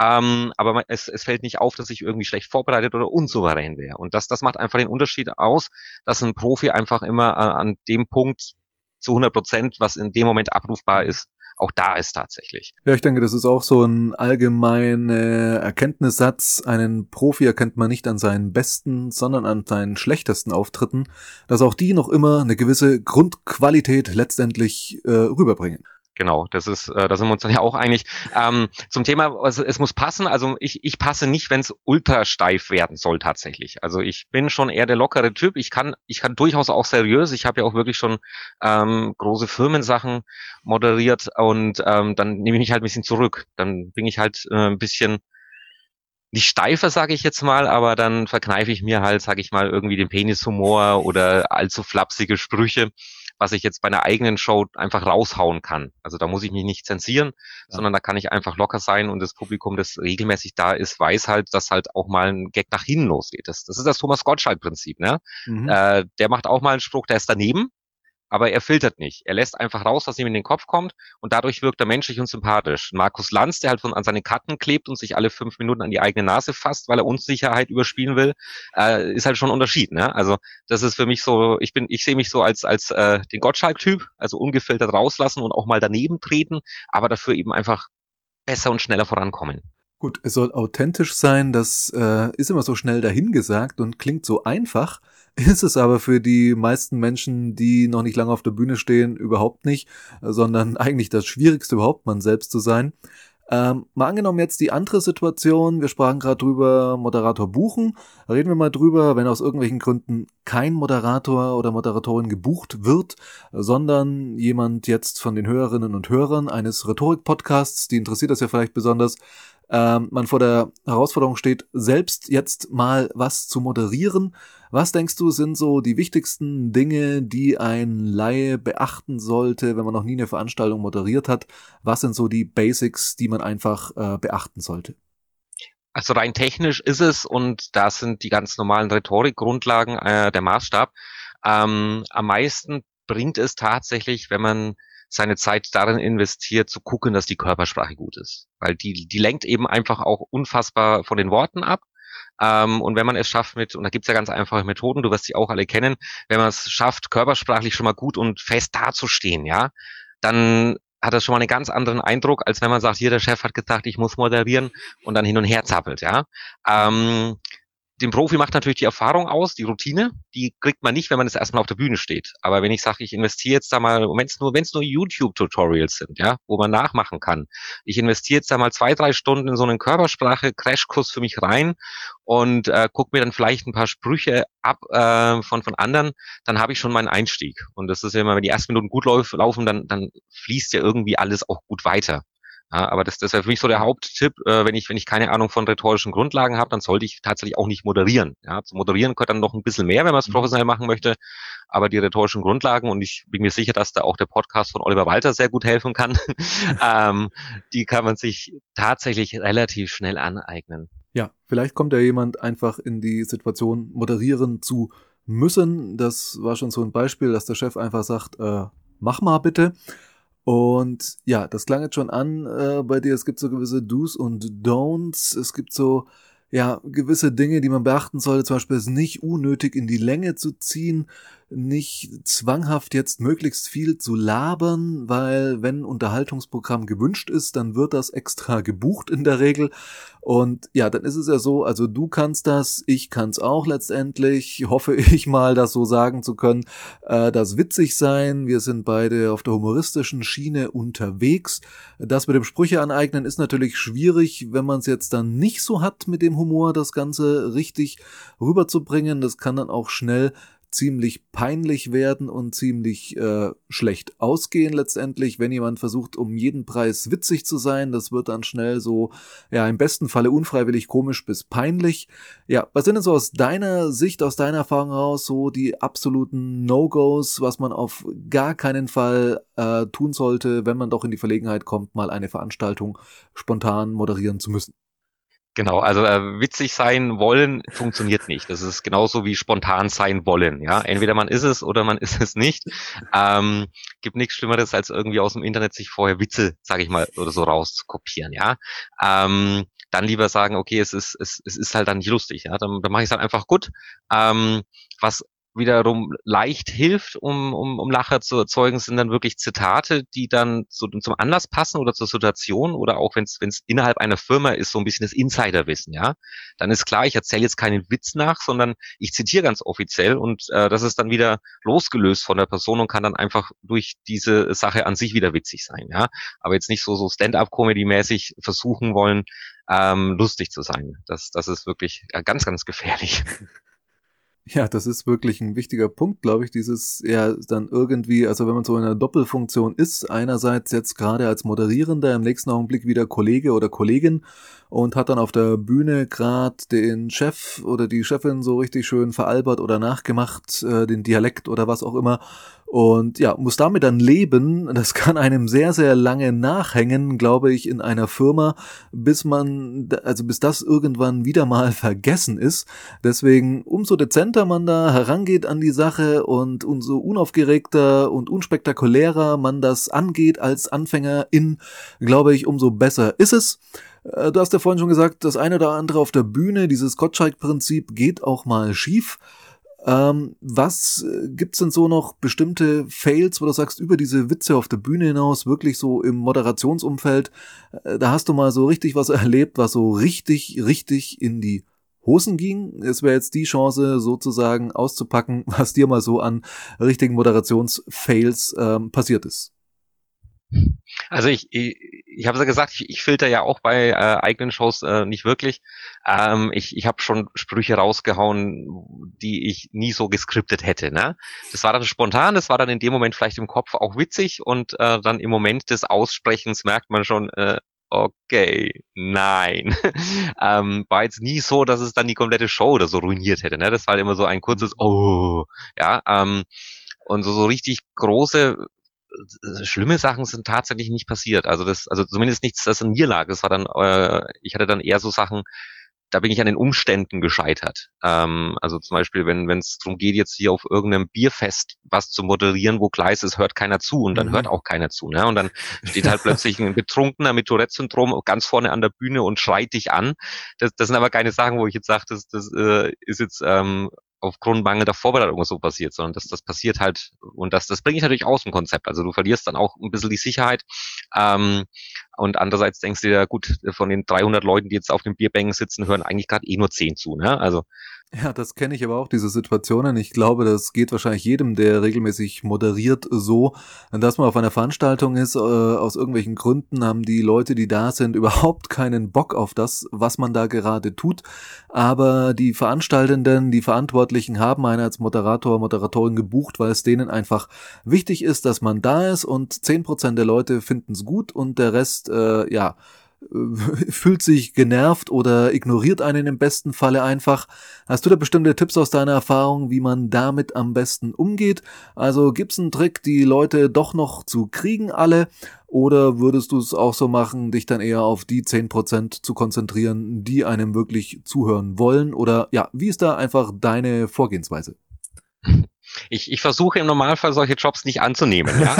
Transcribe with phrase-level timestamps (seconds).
[0.00, 3.96] ähm, aber es, es fällt nicht auf, dass ich irgendwie schlecht vorbereitet oder unsouverän wäre.
[3.96, 5.68] Und das, das macht einfach den Unterschied aus,
[6.04, 8.54] dass ein Profi einfach immer an, an dem Punkt
[8.98, 12.74] zu 100 Prozent, was in dem Moment abrufbar ist, auch da ist tatsächlich.
[12.84, 16.62] Ja, ich denke, das ist auch so ein allgemeiner Erkenntnissatz.
[16.64, 21.04] Einen Profi erkennt man nicht an seinen besten, sondern an seinen schlechtesten Auftritten,
[21.46, 25.84] dass auch die noch immer eine gewisse Grundqualität letztendlich äh, rüberbringen.
[26.16, 28.04] Genau, das ist, äh, da sind wir uns dann ja auch einig.
[28.34, 30.26] Ähm, zum Thema, also es muss passen.
[30.28, 33.82] Also ich, ich passe nicht, wenn es ultra steif werden soll tatsächlich.
[33.82, 35.56] Also ich bin schon eher der lockere Typ.
[35.56, 37.32] Ich kann, ich kann durchaus auch seriös.
[37.32, 38.18] Ich habe ja auch wirklich schon
[38.62, 40.22] ähm, große Firmensachen
[40.62, 43.46] moderiert und ähm, dann nehme ich mich halt ein bisschen zurück.
[43.56, 45.18] Dann bin ich halt äh, ein bisschen
[46.30, 49.68] nicht steifer, sage ich jetzt mal, aber dann verkneife ich mir halt, sage ich mal,
[49.70, 52.90] irgendwie den Penishumor oder allzu flapsige Sprüche
[53.38, 55.92] was ich jetzt bei einer eigenen Show einfach raushauen kann.
[56.02, 57.32] Also da muss ich mich nicht zensieren, ja.
[57.68, 61.28] sondern da kann ich einfach locker sein und das Publikum, das regelmäßig da ist, weiß
[61.28, 63.48] halt, dass halt auch mal ein Gag nach hinten losgeht.
[63.48, 65.00] Das, das ist das Thomas Gottschalk-Prinzip.
[65.00, 65.18] Ne?
[65.46, 65.68] Mhm.
[65.68, 67.70] Äh, der macht auch mal einen Spruch, der ist daneben,
[68.28, 69.22] aber er filtert nicht.
[69.24, 72.20] Er lässt einfach raus, was ihm in den Kopf kommt und dadurch wirkt er menschlich
[72.20, 72.90] und sympathisch.
[72.92, 75.90] Markus Lanz, der halt von, an seine Karten klebt und sich alle fünf Minuten an
[75.90, 78.34] die eigene Nase fasst, weil er Unsicherheit überspielen will,
[78.76, 79.92] äh, ist halt schon ein Unterschied.
[79.92, 80.14] Ne?
[80.14, 80.38] Also
[80.68, 83.40] das ist für mich so, ich bin, ich sehe mich so als als äh, den
[83.40, 87.88] Gottschalk-Typ, also ungefiltert rauslassen und auch mal daneben treten, aber dafür eben einfach
[88.46, 89.62] besser und schneller vorankommen.
[89.98, 94.44] Gut, es soll authentisch sein, das äh, ist immer so schnell dahingesagt und klingt so
[94.44, 95.00] einfach,
[95.36, 99.16] ist es aber für die meisten Menschen, die noch nicht lange auf der Bühne stehen,
[99.16, 99.88] überhaupt nicht,
[100.20, 102.92] sondern eigentlich das Schwierigste überhaupt, man selbst zu sein.
[103.50, 107.94] Ähm, mal angenommen jetzt die andere Situation, wir sprachen gerade drüber, Moderator buchen.
[108.26, 113.16] Reden wir mal drüber, wenn aus irgendwelchen Gründen kein Moderator oder Moderatorin gebucht wird,
[113.52, 118.72] sondern jemand jetzt von den Hörerinnen und Hörern eines Rhetorik-Podcasts, die interessiert das ja vielleicht
[118.72, 119.16] besonders,
[119.70, 124.34] ähm, man vor der Herausforderung steht, selbst jetzt mal was zu moderieren.
[124.70, 129.94] Was denkst du, sind so die wichtigsten Dinge, die ein Laie beachten sollte, wenn man
[129.94, 131.46] noch nie eine Veranstaltung moderiert hat?
[131.82, 134.96] Was sind so die Basics, die man einfach äh, beachten sollte?
[135.92, 140.92] Also rein technisch ist es, und da sind die ganz normalen Rhetorikgrundlagen äh, der Maßstab,
[141.44, 144.74] ähm, am meisten bringt es tatsächlich, wenn man
[145.08, 148.48] seine Zeit darin investiert, zu gucken, dass die Körpersprache gut ist.
[148.58, 151.80] Weil die, die lenkt eben einfach auch unfassbar von den Worten ab.
[152.40, 155.10] Ähm, und wenn man es schafft mit, und da gibt's ja ganz einfache Methoden, du
[155.10, 155.96] wirst sie auch alle kennen,
[156.28, 159.70] wenn man es schafft, körpersprachlich schon mal gut und fest dazustehen, ja,
[160.20, 163.20] dann hat das schon mal einen ganz anderen Eindruck, als wenn man sagt, hier der
[163.20, 164.70] Chef hat gesagt, ich muss moderieren
[165.04, 166.24] und dann hin und her zappelt, ja.
[166.66, 167.36] Ähm,
[168.00, 171.26] dem Profi macht natürlich die Erfahrung aus, die Routine, die kriegt man nicht, wenn man
[171.26, 172.32] das erstmal auf der Bühne steht.
[172.42, 176.18] Aber wenn ich sage, ich investiere jetzt da mal, wenn es nur, nur YouTube-Tutorials sind,
[176.18, 177.46] ja, wo man nachmachen kann,
[177.84, 181.74] ich investiere jetzt da mal zwei, drei Stunden in so einen Körpersprache-Crashkurs für mich rein
[182.24, 186.12] und äh, gucke mir dann vielleicht ein paar Sprüche ab äh, von von anderen,
[186.44, 187.64] dann habe ich schon meinen Einstieg.
[187.74, 190.72] Und das ist ja immer, wenn die ersten Minuten gut lauf, laufen, dann dann fließt
[190.72, 192.22] ja irgendwie alles auch gut weiter.
[192.74, 195.06] Ja, aber das, das wäre für mich so der Haupttipp, äh, wenn ich, wenn ich
[195.06, 198.34] keine Ahnung von rhetorischen Grundlagen habe, dann sollte ich tatsächlich auch nicht moderieren.
[198.42, 200.32] Ja, zu moderieren gehört dann noch ein bisschen mehr, wenn man es mhm.
[200.32, 201.14] professionell machen möchte.
[201.68, 204.82] Aber die rhetorischen Grundlagen, und ich bin mir sicher, dass da auch der Podcast von
[204.82, 206.18] Oliver Walter sehr gut helfen kann,
[206.82, 207.28] ähm,
[207.72, 210.88] die kann man sich tatsächlich relativ schnell aneignen.
[211.12, 214.90] Ja, vielleicht kommt ja jemand einfach in die Situation, moderieren zu
[215.26, 215.96] müssen.
[215.96, 218.64] Das war schon so ein Beispiel, dass der Chef einfach sagt, äh,
[218.98, 219.74] mach mal bitte.
[220.44, 223.14] Und ja, das klang jetzt schon an äh, bei dir.
[223.14, 225.38] Es gibt so gewisse Do's und Don'ts.
[225.38, 226.06] Es gibt so
[226.50, 228.44] ja gewisse Dinge, die man beachten sollte.
[228.44, 231.06] Zum Beispiel es nicht unnötig in die Länge zu ziehen
[231.50, 238.10] nicht zwanghaft jetzt möglichst viel zu labern, weil wenn Unterhaltungsprogramm gewünscht ist, dann wird das
[238.10, 239.70] extra gebucht in der Regel.
[240.20, 244.64] Und ja, dann ist es ja so, also du kannst das, ich kann's auch letztendlich,
[244.66, 246.64] hoffe ich mal, das so sagen zu können,
[247.02, 248.46] äh, das witzig sein.
[248.46, 251.60] Wir sind beide auf der humoristischen Schiene unterwegs.
[251.98, 255.82] Das mit dem Sprüche aneignen ist natürlich schwierig, wenn man es jetzt dann nicht so
[255.82, 257.98] hat mit dem Humor, das Ganze richtig
[258.40, 259.20] rüberzubringen.
[259.20, 260.32] Das kann dann auch schnell
[260.74, 267.10] ziemlich peinlich werden und ziemlich äh, schlecht ausgehen letztendlich, wenn jemand versucht, um jeden Preis
[267.10, 267.92] witzig zu sein.
[267.92, 269.10] Das wird dann schnell so,
[269.50, 272.08] ja, im besten Falle unfreiwillig komisch bis peinlich.
[272.46, 276.64] Ja, was sind denn so aus deiner Sicht, aus deiner Erfahrung heraus so die absoluten
[276.64, 281.16] No-Gos, was man auf gar keinen Fall äh, tun sollte, wenn man doch in die
[281.16, 282.98] Verlegenheit kommt, mal eine Veranstaltung
[283.34, 284.74] spontan moderieren zu müssen?
[285.56, 288.50] Genau, also äh, witzig sein wollen funktioniert nicht.
[288.50, 290.60] Das ist genauso wie spontan sein wollen.
[290.60, 292.64] Ja, entweder man ist es oder man ist es nicht.
[293.14, 293.66] Ähm,
[294.02, 297.30] gibt nichts Schlimmeres als irgendwie aus dem Internet sich vorher Witze, sage ich mal, oder
[297.30, 298.32] so rauszukopieren.
[298.32, 298.56] Ja,
[299.00, 302.44] ähm, dann lieber sagen, okay, es ist es, es ist halt dann nicht lustig.
[302.44, 303.70] Ja, dann, dann mache ich es halt einfach gut.
[304.12, 304.62] Ähm,
[305.00, 305.22] was
[305.54, 310.64] wiederum leicht hilft, um, um, um Lacher zu erzeugen, sind dann wirklich Zitate, die dann
[310.68, 314.72] so zum Anlass passen oder zur Situation oder auch wenn es innerhalb einer Firma ist,
[314.72, 316.14] so ein bisschen das Insiderwissen, ja.
[316.58, 320.44] Dann ist klar, ich erzähle jetzt keinen Witz nach, sondern ich zitiere ganz offiziell und
[320.50, 324.54] äh, das ist dann wieder losgelöst von der Person und kann dann einfach durch diese
[324.54, 326.08] Sache an sich wieder witzig sein, ja.
[326.40, 329.24] Aber jetzt nicht so, so Stand-up-Comedy-mäßig versuchen wollen,
[329.70, 330.96] ähm, lustig zu sein.
[331.06, 333.24] Das, das ist wirklich äh, ganz, ganz gefährlich.
[334.54, 338.54] Ja, das ist wirklich ein wichtiger Punkt, glaube ich, dieses ja dann irgendwie, also wenn
[338.54, 343.04] man so in einer Doppelfunktion ist, einerseits jetzt gerade als Moderierender, im nächsten Augenblick wieder
[343.04, 344.24] Kollege oder Kollegin
[344.68, 349.12] und hat dann auf der Bühne gerade den Chef oder die Chefin so richtig schön
[349.12, 352.20] veralbert oder nachgemacht, äh, den Dialekt oder was auch immer
[352.74, 354.68] und ja, muss damit dann leben.
[354.74, 358.56] Das kann einem sehr, sehr lange nachhängen, glaube ich, in einer Firma,
[358.90, 362.66] bis man, also bis das irgendwann wieder mal vergessen ist.
[363.04, 369.60] Deswegen, umso dezenter man da herangeht an die Sache und umso unaufgeregter und unspektakulärer man
[369.60, 371.58] das angeht als Anfänger in,
[372.00, 373.60] glaube ich, umso besser ist es.
[374.02, 376.96] Äh, du hast ja vorhin schon gesagt, das eine oder andere auf der Bühne, dieses
[376.96, 379.18] Gottschalk-Prinzip geht auch mal schief.
[379.86, 384.56] Ähm, was äh, gibt's denn so noch bestimmte Fails, wo du sagst, über diese Witze
[384.56, 387.30] auf der Bühne hinaus, wirklich so im Moderationsumfeld,
[387.84, 391.64] äh, da hast du mal so richtig was erlebt, was so richtig, richtig in die
[392.06, 392.82] Hosen ging.
[392.82, 396.44] Es wäre jetzt die Chance, sozusagen auszupacken, was dir mal so an
[396.80, 399.53] richtigen Moderationsfails ähm, passiert ist.
[401.10, 404.52] Also ich, ich, ich habe ja gesagt, ich, ich filter ja auch bei äh, eigenen
[404.52, 405.60] Shows äh, nicht wirklich.
[406.06, 408.66] Ähm, ich ich habe schon Sprüche rausgehauen,
[409.22, 410.92] die ich nie so geskriptet hätte.
[410.92, 411.16] Ne?
[411.52, 414.40] Das war dann spontan, das war dann in dem Moment vielleicht im Kopf auch witzig
[414.44, 417.58] und äh, dann im Moment des Aussprechens merkt man schon, äh,
[417.90, 419.76] okay, nein.
[420.40, 423.58] ähm, war jetzt nie so, dass es dann die komplette Show oder so ruiniert hätte.
[423.58, 423.70] Ne?
[423.70, 425.44] Das war halt immer so ein kurzes Oh,
[425.78, 426.02] ja.
[426.06, 426.44] Ähm,
[427.06, 428.56] und so, so richtig große
[429.62, 431.46] schlimme Sachen sind tatsächlich nicht passiert.
[431.46, 433.28] Also das, also zumindest nichts, das an mir lag.
[433.28, 435.42] Das war dann, äh, ich hatte dann eher so Sachen,
[436.14, 437.88] da bin ich an den Umständen gescheitert.
[438.02, 442.22] Ähm, also zum Beispiel, wenn es darum geht, jetzt hier auf irgendeinem Bierfest was zu
[442.22, 444.32] moderieren, wo Gleis ist, hört keiner zu und dann mhm.
[444.32, 445.08] hört auch keiner zu.
[445.08, 445.26] Ne?
[445.26, 445.50] Und dann
[445.82, 449.90] steht halt plötzlich ein Betrunkener mit Tourette-Syndrom ganz vorne an der Bühne und schreit dich
[449.90, 450.14] an.
[450.58, 453.42] Das, das sind aber keine Sachen, wo ich jetzt sage, das, das äh, ist jetzt
[453.44, 453.90] ähm,
[454.24, 458.02] aufgrund mangelnder Vorbereitung so passiert, sondern dass das passiert halt und das, das bringe ich
[458.02, 458.88] natürlich aus dem Konzept.
[458.88, 460.62] Also du verlierst dann auch ein bisschen die Sicherheit
[461.14, 461.64] ähm,
[462.16, 465.52] und andererseits denkst du dir, gut, von den 300 Leuten, die jetzt auf den Bierbänken
[465.52, 467.16] sitzen, hören eigentlich gerade eh nur 10 zu.
[467.16, 467.38] Ne?
[467.38, 467.64] Also
[468.22, 469.96] ja, das kenne ich aber auch, diese Situationen.
[469.96, 473.54] Ich glaube, das geht wahrscheinlich jedem, der regelmäßig moderiert, so,
[473.90, 477.92] dass man auf einer Veranstaltung ist, äh, aus irgendwelchen Gründen haben die Leute, die da
[477.92, 481.22] sind, überhaupt keinen Bock auf das, was man da gerade tut.
[481.68, 487.48] Aber die Veranstaltenden, die Verantwortlichen haben einen als Moderator, Moderatorin gebucht, weil es denen einfach
[487.84, 491.58] wichtig ist, dass man da ist und zehn Prozent der Leute finden es gut und
[491.58, 492.76] der Rest, äh, ja,
[493.88, 497.46] fühlt sich genervt oder ignoriert einen im besten Falle einfach.
[497.86, 501.62] Hast du da bestimmte Tipps aus deiner Erfahrung, wie man damit am besten umgeht?
[501.94, 505.28] Also gibt's einen Trick, die Leute doch noch zu kriegen alle?
[505.66, 509.34] Oder würdest du es auch so machen, dich dann eher auf die zehn Prozent zu
[509.34, 512.14] konzentrieren, die einem wirklich zuhören wollen?
[512.14, 514.76] Oder ja, wie ist da einfach deine Vorgehensweise?
[516.10, 518.60] ich, ich versuche im Normalfall solche Jobs nicht anzunehmen.
[518.60, 518.74] Ja?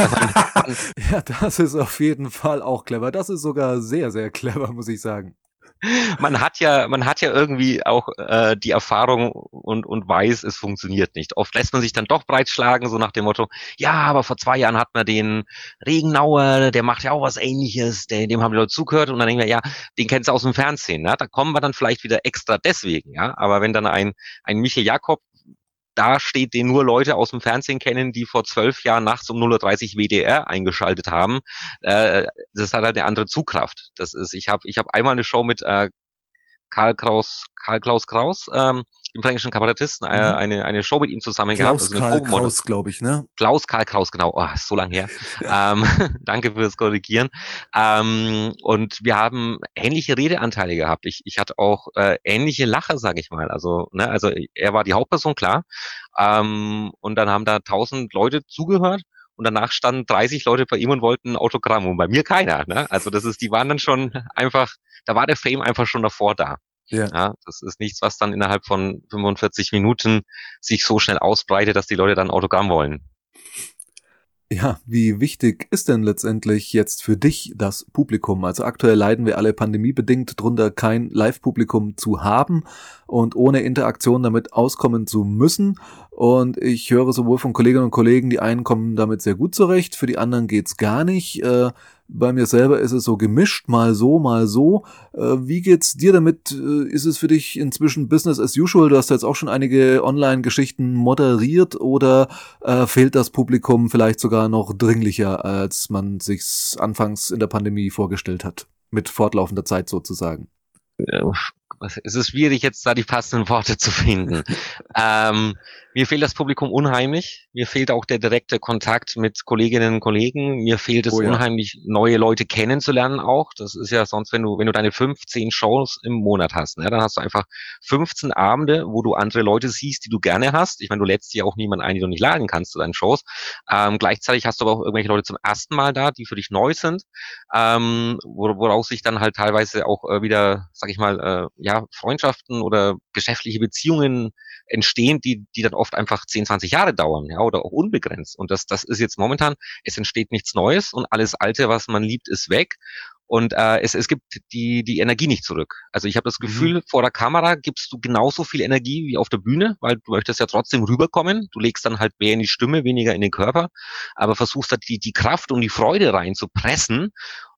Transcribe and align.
Also 0.55 0.93
ja, 1.13 1.21
das 1.23 1.59
ist 1.59 1.75
auf 1.75 2.01
jeden 2.01 2.31
Fall 2.31 2.63
auch 2.63 2.85
clever. 2.85 3.11
Das 3.11 3.29
ist 3.29 3.43
sogar 3.43 3.81
sehr, 3.81 4.11
sehr 4.11 4.31
clever, 4.31 4.73
muss 4.73 4.89
ich 4.89 5.01
sagen. 5.01 5.37
Man 6.19 6.41
hat 6.41 6.61
ja, 6.61 6.89
man 6.89 7.05
hat 7.05 7.21
ja 7.21 7.31
irgendwie 7.33 7.85
auch 7.85 8.09
äh, 8.17 8.57
die 8.57 8.71
Erfahrung 8.71 9.33
und, 9.33 9.85
und 9.85 10.09
weiß, 10.09 10.43
es 10.45 10.57
funktioniert 10.57 11.15
nicht. 11.15 11.37
Oft 11.37 11.55
lässt 11.55 11.73
man 11.73 11.83
sich 11.83 11.93
dann 11.93 12.07
doch 12.07 12.25
breitschlagen, 12.27 12.89
so 12.89 12.97
nach 12.97 13.13
dem 13.13 13.25
Motto, 13.25 13.49
ja, 13.77 13.93
aber 13.93 14.23
vor 14.23 14.37
zwei 14.37 14.57
Jahren 14.57 14.79
hat 14.79 14.89
man 14.95 15.05
den 15.05 15.45
Regenauer, 15.85 16.71
der 16.71 16.83
macht 16.83 17.03
ja 17.03 17.13
auch 17.13 17.23
was 17.23 17.37
ähnliches, 17.37 18.07
der, 18.07 18.27
dem 18.27 18.43
haben 18.43 18.53
die 18.53 18.59
Leute 18.59 18.73
zugehört 18.73 19.11
und 19.11 19.19
dann 19.19 19.29
denken 19.29 19.43
wir, 19.43 19.49
ja, 19.49 19.61
den 19.99 20.07
kennst 20.07 20.29
du 20.29 20.33
aus 20.33 20.43
dem 20.43 20.55
Fernsehen, 20.55 21.03
ne? 21.03 21.15
da 21.19 21.27
kommen 21.27 21.53
wir 21.53 21.61
dann 21.61 21.75
vielleicht 21.75 22.03
wieder 22.05 22.21
extra 22.25 22.57
deswegen, 22.57 23.13
ja. 23.13 23.35
Aber 23.37 23.61
wenn 23.61 23.73
dann 23.73 23.87
ein, 23.87 24.13
ein 24.45 24.59
Michael 24.59 24.85
Jakob 24.85 25.21
da 25.95 26.21
steht, 26.21 26.55
den 26.55 26.67
nur 26.67 26.85
Leute 26.85 27.17
aus 27.17 27.31
dem 27.31 27.41
Fernsehen 27.41 27.79
kennen, 27.79 28.13
die 28.13 28.25
vor 28.25 28.45
zwölf 28.45 28.85
Jahren 28.85 29.05
nachts 29.05 29.31
um 29.31 29.43
0.30 29.43 29.95
Uhr 29.95 30.03
WDR 30.03 30.49
eingeschaltet 30.49 31.09
haben. 31.09 31.41
Äh, 31.81 32.27
das 32.55 32.73
hat 32.73 32.85
halt 32.85 32.97
eine 32.97 33.07
andere 33.07 33.27
Zugkraft. 33.27 33.91
Das 33.97 34.15
ist, 34.15 34.35
ich 34.35 34.49
habe 34.49 34.63
ich 34.65 34.79
hab 34.79 34.87
einmal 34.95 35.13
eine 35.13 35.25
Show 35.25 35.45
mit 35.45 35.63
äh, 35.63 35.91
Karl 36.71 36.95
Kraus, 36.95 37.47
Karl 37.65 37.81
Klaus 37.81 38.07
Kraus, 38.07 38.47
ähm, 38.53 38.85
dem 39.15 39.23
fränkischen 39.23 39.51
Kabarettisten, 39.51 40.09
äh, 40.09 40.17
mhm. 40.17 40.37
eine, 40.37 40.65
eine 40.65 40.83
Show 40.83 40.99
mit 40.99 41.11
ihm 41.11 41.21
zusammen 41.21 41.57
Klaus 41.57 41.91
gehabt. 41.91 42.13
Also 42.13 42.25
Karl 42.25 42.41
Kraus, 42.41 42.63
glaube 42.63 42.91
ich, 42.91 43.01
ne? 43.01 43.27
Klaus 43.37 43.67
Karl 43.67 43.85
Kraus, 43.85 44.11
genau. 44.11 44.33
Oh, 44.35 44.49
so 44.57 44.75
lang 44.75 44.91
her. 44.91 45.09
ähm, 45.43 45.85
danke 46.21 46.53
fürs 46.53 46.77
Korrigieren. 46.77 47.29
Ähm, 47.75 48.55
und 48.63 48.99
wir 49.03 49.17
haben 49.17 49.59
ähnliche 49.77 50.17
Redeanteile 50.17 50.75
gehabt. 50.75 51.07
Ich, 51.07 51.23
ich 51.25 51.39
hatte 51.39 51.55
auch 51.59 51.89
äh, 51.95 52.19
ähnliche 52.25 52.65
Lacher, 52.65 52.99
sage 52.99 53.21
ich 53.21 53.31
mal. 53.31 53.49
Also, 53.49 53.89
ne, 53.93 54.09
also 54.09 54.31
er 54.55 54.73
war 54.73 54.83
die 54.83 54.95
Hauptperson, 54.95 55.35
klar. 55.37 55.65
Ähm, 56.19 56.93
und 57.01 57.15
dann 57.15 57.31
haben 57.31 57.45
da 57.45 57.61
tausend 57.61 58.13
Leute 58.15 58.45
zugehört 58.47 59.03
und 59.37 59.45
danach 59.45 59.73
standen 59.73 60.07
30 60.07 60.45
Leute 60.45 60.67
bei 60.67 60.77
ihm 60.77 60.91
und 60.91 61.03
wollten 61.03 61.33
ein 61.33 61.37
Autogramm 61.37 61.87
und 61.87 61.97
bei 61.97 62.09
mir 62.09 62.23
keiner. 62.23 62.65
Ne? 62.67 62.91
Also 62.91 63.11
das 63.11 63.25
ist, 63.25 63.41
die 63.41 63.51
waren 63.51 63.69
dann 63.69 63.79
schon 63.79 64.13
einfach, 64.35 64.75
da 65.05 65.15
war 65.15 65.27
der 65.27 65.37
Fame 65.37 65.61
einfach 65.61 65.87
schon 65.87 66.03
davor 66.03 66.35
da. 66.35 66.57
Ja. 66.87 67.09
ja. 67.13 67.35
Das 67.45 67.63
ist 67.63 67.81
nichts, 67.81 68.03
was 68.03 68.19
dann 68.19 68.33
innerhalb 68.33 68.67
von 68.67 69.03
45 69.11 69.73
Minuten 69.73 70.23
sich 70.61 70.85
so 70.85 70.99
schnell 70.99 71.19
ausbreitet, 71.19 71.77
dass 71.77 71.87
die 71.87 71.95
Leute 71.95 72.15
dann 72.15 72.31
Autogramm 72.31 72.69
wollen. 72.69 73.09
Ja, 74.53 74.79
wie 74.85 75.21
wichtig 75.21 75.67
ist 75.71 75.89
denn 75.89 76.03
letztendlich 76.03 76.73
jetzt 76.75 77.03
für 77.03 77.17
dich 77.17 77.55
das 77.57 77.87
Publikum? 77.93 78.45
Also 78.45 78.63
aktuell 78.65 78.95
leiden 78.95 79.25
wir 79.25 79.39
alle 79.39 79.55
pandemiebedingt 79.55 80.39
drunter, 80.39 80.71
kein 80.71 81.09
Live-Publikum 81.09 81.97
zu 81.97 82.23
haben 82.23 82.63
und 83.07 83.35
ohne 83.37 83.63
Interaktion 83.63 84.23
damit 84.23 84.53
auskommen 84.53 85.07
zu 85.07 85.25
müssen. 85.25 85.81
Und 86.11 86.59
ich 86.59 86.91
höre 86.91 87.13
sowohl 87.15 87.39
von 87.39 87.55
Kolleginnen 87.55 87.85
und 87.85 87.91
Kollegen, 87.91 88.29
die 88.29 88.39
einen 88.39 88.65
kommen 88.65 88.97
damit 88.97 89.23
sehr 89.23 89.35
gut 89.35 89.55
zurecht, 89.55 89.97
für 89.97 90.07
die 90.07 90.19
anderen 90.19 90.47
geht's 90.47 90.77
gar 90.77 91.05
nicht. 91.05 91.43
Bei 92.09 92.33
mir 92.33 92.47
selber 92.47 92.81
ist 92.81 92.93
es 92.93 93.05
so 93.05 93.17
gemischt, 93.17 93.69
mal 93.69 93.95
so, 93.95 94.19
mal 94.19 94.47
so. 94.47 94.85
Äh, 95.15 95.37
wie 95.41 95.63
geht's 95.63 95.95
dir 95.95 96.13
damit? 96.13 96.53
Äh, 96.53 96.89
ist 96.89 97.07
es 97.07 97.17
für 97.17 97.29
dich 97.29 97.59
inzwischen 97.59 98.09
Business 98.09 98.39
as 98.39 98.57
usual? 98.57 98.91
Du 98.91 98.97
hast 98.97 99.11
jetzt 99.11 99.25
auch 99.25 99.35
schon 99.35 99.49
einige 99.49 100.05
Online-Geschichten 100.05 100.93
moderiert 100.93 101.81
oder 101.81 102.29
äh, 102.61 102.87
fehlt 102.87 103.15
das 103.15 103.31
Publikum 103.31 103.89
vielleicht 103.89 104.21
sogar 104.21 104.49
noch 104.49 104.75
dringlicher, 104.75 105.45
als 105.45 105.89
man 105.89 106.21
sich's 106.21 106.77
anfangs 106.79 107.31
in 107.31 107.41
der 107.41 107.47
Pandemie 107.47 107.91
vorgestellt 107.91 108.45
hat? 108.45 108.67
Mit 108.91 109.09
fortlaufender 109.09 109.65
Zeit 109.65 109.89
sozusagen. 109.89 110.49
Es 111.81 112.15
ist 112.15 112.31
schwierig, 112.31 112.63
jetzt 112.63 112.85
da 112.87 112.95
die 112.95 113.05
passenden 113.05 113.49
Worte 113.49 113.77
zu 113.77 113.91
finden. 113.91 114.43
ähm, 114.97 115.55
mir 115.97 116.09
fehlt 116.09 116.23
das 116.23 116.35
Publikum 116.35 116.73
unheimlich. 116.73 117.47
Mir 117.53 117.69
fehlt 117.69 117.93
auch 117.93 118.05
der 118.05 118.19
direkte 118.19 118.59
Kontakt 118.59 119.17
mit 119.17 119.45
Kolleginnen 119.45 119.95
und 119.95 120.01
Kollegen. 120.01 120.65
Mir 120.65 120.77
fehlt 120.77 121.07
es 121.07 121.13
oh 121.13 121.23
ja. 121.23 121.29
unheimlich, 121.29 121.79
neue 121.87 122.17
Leute 122.17 122.47
kennenzulernen 122.47 123.21
auch. 123.21 123.53
Das 123.57 123.77
ist 123.77 123.91
ja 123.91 124.05
sonst, 124.05 124.33
wenn 124.33 124.43
du, 124.43 124.59
wenn 124.59 124.67
du 124.67 124.73
deine 124.73 124.91
15 124.91 125.53
Shows 125.53 126.01
im 126.03 126.15
Monat 126.15 126.53
hast, 126.53 126.79
ne, 126.79 126.91
dann 126.91 127.01
hast 127.01 127.17
du 127.17 127.21
einfach 127.21 127.45
15 127.85 128.33
Abende, 128.33 128.87
wo 128.89 129.03
du 129.03 129.15
andere 129.15 129.43
Leute 129.43 129.69
siehst, 129.69 130.05
die 130.05 130.11
du 130.11 130.19
gerne 130.19 130.51
hast. 130.51 130.83
Ich 130.83 130.89
meine, 130.89 130.99
du 130.99 131.05
lädst 131.05 131.33
dir 131.33 131.47
auch 131.47 131.55
niemanden 131.55 131.85
ein, 131.85 131.95
die 131.95 132.01
du 132.01 132.09
nicht 132.09 132.21
laden 132.21 132.49
kannst 132.49 132.73
zu 132.73 132.81
deinen 132.81 132.95
Shows. 132.95 133.23
Ähm, 133.71 133.99
gleichzeitig 133.99 134.47
hast 134.47 134.61
du 134.61 134.65
aber 134.65 134.73
auch 134.73 134.81
irgendwelche 134.81 135.09
Leute 135.09 135.23
zum 135.23 135.37
ersten 135.45 135.77
Mal 135.77 135.93
da, 135.93 136.11
die 136.11 136.27
für 136.27 136.35
dich 136.35 136.51
neu 136.51 136.75
sind, 136.75 137.05
ähm, 137.55 138.19
woraus 138.25 138.89
sich 138.89 139.03
dann 139.03 139.21
halt 139.21 139.37
teilweise 139.37 139.87
auch 139.87 140.03
äh, 140.11 140.23
wieder, 140.23 140.67
sag 140.73 140.91
ich 140.91 140.99
mal, 140.99 141.21
äh, 141.21 141.63
ja, 141.65 141.87
Freundschaften 141.91 142.61
oder 142.61 142.97
geschäftliche 143.15 143.59
Beziehungen 143.59 144.33
entstehen, 144.67 145.21
die, 145.21 145.47
die 145.57 145.63
dann 145.63 145.73
oft 145.73 145.95
einfach 145.95 146.27
10, 146.27 146.45
20 146.45 146.71
Jahre 146.71 146.95
dauern, 146.95 147.25
ja, 147.31 147.39
oder 147.39 147.65
auch 147.65 147.73
unbegrenzt. 147.73 148.39
Und 148.39 148.51
das, 148.51 148.67
das 148.67 148.85
ist 148.85 149.01
jetzt 149.01 149.19
momentan, 149.19 149.55
es 149.83 149.97
entsteht 149.97 150.31
nichts 150.31 150.55
Neues 150.55 150.93
und 150.93 151.07
alles 151.11 151.35
Alte, 151.35 151.71
was 151.71 151.89
man 151.89 152.03
liebt, 152.03 152.29
ist 152.29 152.51
weg. 152.51 152.75
Und 153.27 153.55
äh, 153.55 153.81
es, 153.81 153.95
es 153.95 154.09
gibt 154.09 154.23
die, 154.53 154.85
die 154.85 154.99
Energie 154.99 155.27
nicht 155.27 155.43
zurück. 155.43 155.75
Also 155.91 156.07
ich 156.07 156.17
habe 156.17 156.25
das 156.25 156.39
mhm. 156.39 156.47
Gefühl, 156.47 156.75
mhm. 156.75 156.83
vor 156.87 157.01
der 157.01 157.11
Kamera 157.11 157.55
gibst 157.55 157.91
du 157.91 157.99
genauso 157.99 158.45
viel 158.45 158.61
Energie 158.61 159.07
wie 159.07 159.17
auf 159.17 159.31
der 159.31 159.39
Bühne, 159.39 159.79
weil 159.81 159.97
du 159.97 160.13
möchtest 160.13 160.41
ja 160.41 160.47
trotzdem 160.47 160.85
rüberkommen. 160.85 161.49
Du 161.51 161.61
legst 161.61 161.87
dann 161.87 161.99
halt 161.99 162.13
mehr 162.19 162.35
in 162.35 162.41
die 162.41 162.47
Stimme, 162.47 162.85
weniger 162.85 163.15
in 163.15 163.23
den 163.23 163.31
Körper, 163.31 163.71
aber 164.15 164.37
versuchst 164.37 164.71
halt 164.71 164.83
die, 164.87 164.99
die 164.99 165.13
Kraft 165.13 165.51
und 165.51 165.63
die 165.63 165.71
Freude 165.71 166.13
reinzupressen 166.13 167.13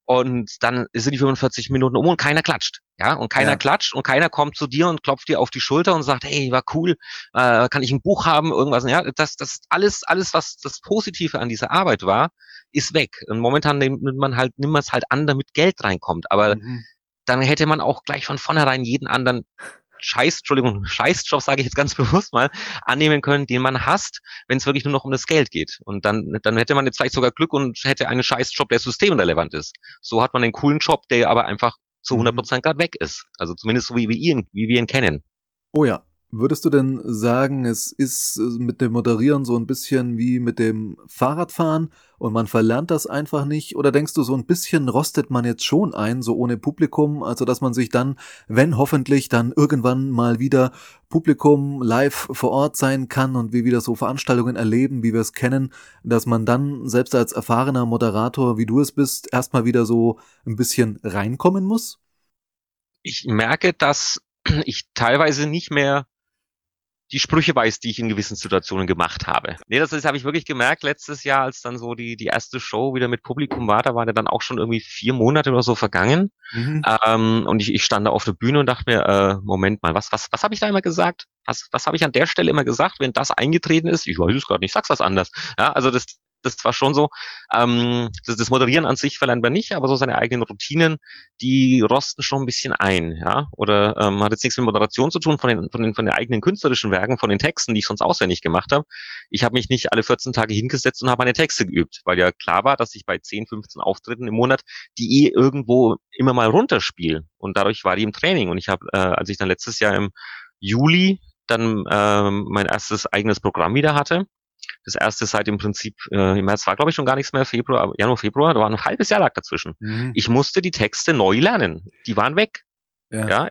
und 0.04 0.52
dann 0.60 0.86
sind 0.92 1.12
die 1.12 1.18
45 1.18 1.70
Minuten 1.70 1.96
um 1.96 2.06
und 2.06 2.16
keiner 2.16 2.42
klatscht. 2.42 2.80
Ja, 2.98 3.12
und 3.14 3.28
keiner 3.28 3.52
ja. 3.52 3.56
klatscht 3.56 3.94
und 3.94 4.04
keiner 4.04 4.30
kommt 4.30 4.56
zu 4.56 4.66
dir 4.66 4.88
und 4.88 5.02
klopft 5.02 5.28
dir 5.28 5.38
auf 5.38 5.50
die 5.50 5.60
Schulter 5.60 5.94
und 5.94 6.02
sagt, 6.02 6.24
hey, 6.24 6.50
war 6.50 6.62
cool, 6.72 6.96
äh, 7.34 7.68
kann 7.68 7.82
ich 7.82 7.90
ein 7.90 8.00
Buch 8.00 8.24
haben, 8.24 8.50
irgendwas. 8.52 8.88
Ja, 8.88 9.02
das, 9.14 9.36
das 9.36 9.60
alles, 9.68 10.02
alles, 10.02 10.32
was 10.32 10.56
das 10.56 10.80
Positive 10.80 11.38
an 11.38 11.50
dieser 11.50 11.70
Arbeit 11.70 12.04
war, 12.04 12.30
ist 12.72 12.94
weg. 12.94 13.22
Und 13.28 13.38
momentan 13.40 13.78
nimmt 13.78 14.02
man 14.02 14.36
halt, 14.36 14.58
nimmt 14.58 14.72
man 14.72 14.80
es 14.80 14.92
halt 14.92 15.04
an, 15.10 15.26
damit 15.26 15.52
Geld 15.52 15.82
reinkommt. 15.84 16.30
Aber 16.30 16.56
mhm. 16.56 16.84
dann 17.26 17.42
hätte 17.42 17.66
man 17.66 17.82
auch 17.82 18.02
gleich 18.02 18.24
von 18.24 18.38
vornherein 18.38 18.84
jeden 18.84 19.06
anderen 19.06 19.44
Scheiß, 19.98 20.38
Entschuldigung, 20.38 20.84
Scheißjob 20.86 21.42
sage 21.42 21.60
ich 21.60 21.66
jetzt 21.66 21.76
ganz 21.76 21.94
bewusst 21.96 22.32
mal, 22.32 22.50
annehmen 22.82 23.20
können, 23.20 23.46
den 23.46 23.62
man 23.62 23.84
hasst, 23.84 24.20
wenn 24.48 24.58
es 24.58 24.66
wirklich 24.66 24.84
nur 24.84 24.92
noch 24.92 25.04
um 25.04 25.10
das 25.10 25.26
Geld 25.26 25.50
geht. 25.50 25.80
Und 25.84 26.04
dann, 26.04 26.38
dann 26.42 26.56
hätte 26.56 26.74
man 26.74 26.86
jetzt 26.86 26.96
vielleicht 26.96 27.14
sogar 27.14 27.30
Glück 27.30 27.52
und 27.52 27.78
hätte 27.84 28.08
einen 28.08 28.22
Scheißjob, 28.22 28.68
der 28.68 28.78
systemrelevant 28.78 29.54
ist. 29.54 29.74
So 30.00 30.22
hat 30.22 30.32
man 30.32 30.42
einen 30.42 30.52
coolen 30.52 30.78
Job, 30.78 31.02
der 31.10 31.28
aber 31.28 31.44
einfach 31.44 31.76
zu 32.06 32.14
100 32.14 32.32
mhm. 32.32 32.36
Prozent 32.36 32.62
gerade 32.62 32.78
weg 32.78 32.96
ist. 33.00 33.26
Also 33.38 33.54
zumindest 33.54 33.88
so 33.88 33.96
wie 33.96 34.08
wir 34.08 34.16
ihn, 34.16 34.48
wie 34.52 34.68
wir 34.68 34.78
ihn 34.78 34.86
kennen. 34.86 35.22
Oh 35.72 35.84
ja, 35.84 36.04
Würdest 36.32 36.64
du 36.64 36.70
denn 36.70 37.00
sagen, 37.04 37.64
es 37.64 37.92
ist 37.92 38.36
äh, 38.38 38.58
mit 38.58 38.80
dem 38.80 38.92
Moderieren 38.92 39.44
so 39.44 39.56
ein 39.56 39.66
bisschen 39.66 40.18
wie 40.18 40.40
mit 40.40 40.58
dem 40.58 40.98
Fahrradfahren 41.06 41.90
und 42.18 42.32
man 42.32 42.48
verlernt 42.48 42.90
das 42.90 43.06
einfach 43.06 43.44
nicht? 43.44 43.76
Oder 43.76 43.92
denkst 43.92 44.12
du, 44.12 44.24
so 44.24 44.34
ein 44.34 44.44
bisschen 44.44 44.88
rostet 44.88 45.30
man 45.30 45.44
jetzt 45.44 45.64
schon 45.64 45.94
ein, 45.94 46.22
so 46.22 46.34
ohne 46.34 46.56
Publikum, 46.56 47.22
also 47.22 47.44
dass 47.44 47.60
man 47.60 47.74
sich 47.74 47.90
dann, 47.90 48.18
wenn 48.48 48.76
hoffentlich 48.76 49.28
dann 49.28 49.52
irgendwann 49.54 50.10
mal 50.10 50.40
wieder 50.40 50.72
Publikum 51.08 51.80
live 51.80 52.28
vor 52.32 52.50
Ort 52.50 52.76
sein 52.76 53.08
kann 53.08 53.36
und 53.36 53.52
wir 53.52 53.64
wieder 53.64 53.80
so 53.80 53.94
Veranstaltungen 53.94 54.56
erleben, 54.56 55.04
wie 55.04 55.12
wir 55.12 55.20
es 55.20 55.32
kennen, 55.32 55.72
dass 56.02 56.26
man 56.26 56.44
dann 56.44 56.88
selbst 56.88 57.14
als 57.14 57.30
erfahrener 57.30 57.86
Moderator, 57.86 58.58
wie 58.58 58.66
du 58.66 58.80
es 58.80 58.90
bist, 58.90 59.32
erstmal 59.32 59.64
wieder 59.64 59.86
so 59.86 60.18
ein 60.44 60.56
bisschen 60.56 60.98
reinkommen 61.04 61.64
muss? 61.64 62.00
Ich 63.04 63.26
merke, 63.28 63.72
dass 63.72 64.20
ich 64.64 64.88
teilweise 64.92 65.46
nicht 65.46 65.70
mehr 65.70 66.06
die 67.12 67.20
Sprüche 67.20 67.54
weiß, 67.54 67.80
die 67.80 67.90
ich 67.90 67.98
in 67.98 68.08
gewissen 68.08 68.36
Situationen 68.36 68.86
gemacht 68.86 69.26
habe. 69.26 69.56
Nee, 69.68 69.78
das, 69.78 69.90
das 69.90 70.04
habe 70.04 70.16
ich 70.16 70.24
wirklich 70.24 70.44
gemerkt 70.44 70.82
letztes 70.82 71.24
Jahr, 71.24 71.42
als 71.42 71.60
dann 71.60 71.78
so 71.78 71.94
die, 71.94 72.16
die 72.16 72.26
erste 72.26 72.58
Show 72.58 72.94
wieder 72.94 73.08
mit 73.08 73.22
Publikum 73.22 73.68
war, 73.68 73.82
da 73.82 73.94
war 73.94 74.04
der 74.06 74.14
dann 74.14 74.26
auch 74.26 74.42
schon 74.42 74.58
irgendwie 74.58 74.80
vier 74.80 75.12
Monate 75.12 75.50
oder 75.50 75.62
so 75.62 75.74
vergangen. 75.74 76.32
Mhm. 76.52 76.82
Ähm, 77.04 77.44
und 77.46 77.60
ich, 77.60 77.72
ich 77.72 77.84
stand 77.84 78.06
da 78.06 78.10
auf 78.10 78.24
der 78.24 78.32
Bühne 78.32 78.58
und 78.60 78.66
dachte 78.66 78.84
mir, 78.86 79.04
äh, 79.04 79.36
Moment 79.44 79.82
mal, 79.82 79.94
was, 79.94 80.10
was, 80.12 80.26
was 80.30 80.42
habe 80.42 80.54
ich 80.54 80.60
da 80.60 80.68
immer 80.68 80.82
gesagt? 80.82 81.26
Was, 81.44 81.68
was 81.70 81.86
habe 81.86 81.96
ich 81.96 82.04
an 82.04 82.12
der 82.12 82.26
Stelle 82.26 82.50
immer 82.50 82.64
gesagt, 82.64 82.96
wenn 82.98 83.12
das 83.12 83.30
eingetreten 83.30 83.86
ist? 83.86 84.06
Ich 84.06 84.18
weiß 84.18 84.34
es 84.34 84.46
gerade 84.46 84.60
nicht, 84.60 84.72
sag's 84.72 84.90
was 84.90 85.00
anders. 85.00 85.30
Ja, 85.58 85.72
also 85.72 85.90
das, 85.90 86.06
das 86.46 86.64
war 86.64 86.72
schon 86.72 86.94
so, 86.94 87.08
ähm, 87.52 88.10
das, 88.24 88.36
das 88.36 88.50
Moderieren 88.50 88.86
an 88.86 88.96
sich 88.96 89.18
verlernt 89.18 89.42
man 89.42 89.52
nicht, 89.52 89.72
aber 89.72 89.88
so 89.88 89.96
seine 89.96 90.16
eigenen 90.18 90.42
Routinen, 90.42 90.96
die 91.40 91.80
rosten 91.80 92.22
schon 92.22 92.42
ein 92.42 92.46
bisschen 92.46 92.72
ein, 92.72 93.16
ja, 93.16 93.48
oder 93.52 93.96
ähm, 93.98 94.22
hat 94.22 94.32
jetzt 94.32 94.44
nichts 94.44 94.56
mit 94.56 94.64
Moderation 94.64 95.10
zu 95.10 95.18
tun 95.18 95.38
von 95.38 95.50
den, 95.50 95.70
von 95.70 95.82
den, 95.82 95.94
von 95.94 96.06
den 96.06 96.14
eigenen 96.14 96.40
künstlerischen 96.40 96.90
Werken, 96.90 97.18
von 97.18 97.30
den 97.30 97.38
Texten, 97.38 97.74
die 97.74 97.80
ich 97.80 97.86
sonst 97.86 98.00
auswendig 98.00 98.40
gemacht 98.40 98.72
habe. 98.72 98.84
Ich 99.30 99.44
habe 99.44 99.54
mich 99.54 99.68
nicht 99.68 99.92
alle 99.92 100.02
14 100.02 100.32
Tage 100.32 100.54
hingesetzt 100.54 101.02
und 101.02 101.10
habe 101.10 101.20
meine 101.20 101.32
Texte 101.32 101.66
geübt, 101.66 102.00
weil 102.04 102.18
ja 102.18 102.32
klar 102.32 102.64
war, 102.64 102.76
dass 102.76 102.94
ich 102.94 103.04
bei 103.04 103.18
10, 103.18 103.46
15 103.46 103.82
Auftritten 103.82 104.26
im 104.26 104.34
Monat 104.34 104.62
die 104.98 105.24
eh 105.24 105.32
irgendwo 105.34 105.96
immer 106.12 106.32
mal 106.32 106.48
runterspiele. 106.48 107.24
Und 107.38 107.56
dadurch 107.56 107.84
war 107.84 107.96
die 107.96 108.02
im 108.02 108.12
Training. 108.12 108.48
Und 108.48 108.58
ich 108.58 108.68
habe, 108.68 108.86
äh, 108.92 108.98
als 108.98 109.28
ich 109.28 109.36
dann 109.36 109.48
letztes 109.48 109.78
Jahr 109.80 109.94
im 109.94 110.10
Juli 110.60 111.20
dann 111.46 111.84
äh, 111.86 112.30
mein 112.30 112.66
erstes 112.66 113.06
eigenes 113.06 113.40
Programm 113.40 113.74
wieder 113.74 113.94
hatte, 113.94 114.26
das 114.84 114.94
erste 114.94 115.26
seit 115.26 115.48
im 115.48 115.58
Prinzip 115.58 115.94
äh, 116.10 116.38
im 116.38 116.44
März 116.44 116.66
war, 116.66 116.76
glaube 116.76 116.90
ich, 116.90 116.94
schon 116.94 117.06
gar 117.06 117.16
nichts 117.16 117.32
mehr, 117.32 117.44
Februar, 117.44 117.92
Januar, 117.98 118.16
Februar, 118.16 118.54
da 118.54 118.60
war 118.60 118.70
ein 118.70 118.84
halbes 118.84 119.08
Jahr 119.08 119.20
lag 119.20 119.32
dazwischen. 119.34 119.74
Mhm. 119.78 120.12
Ich 120.14 120.28
musste 120.28 120.62
die 120.62 120.70
Texte 120.70 121.12
neu 121.12 121.38
lernen. 121.38 121.88
Die 122.06 122.16
waren 122.16 122.36
weg. 122.36 122.62
Ja. 123.10 123.28
ja. 123.28 123.48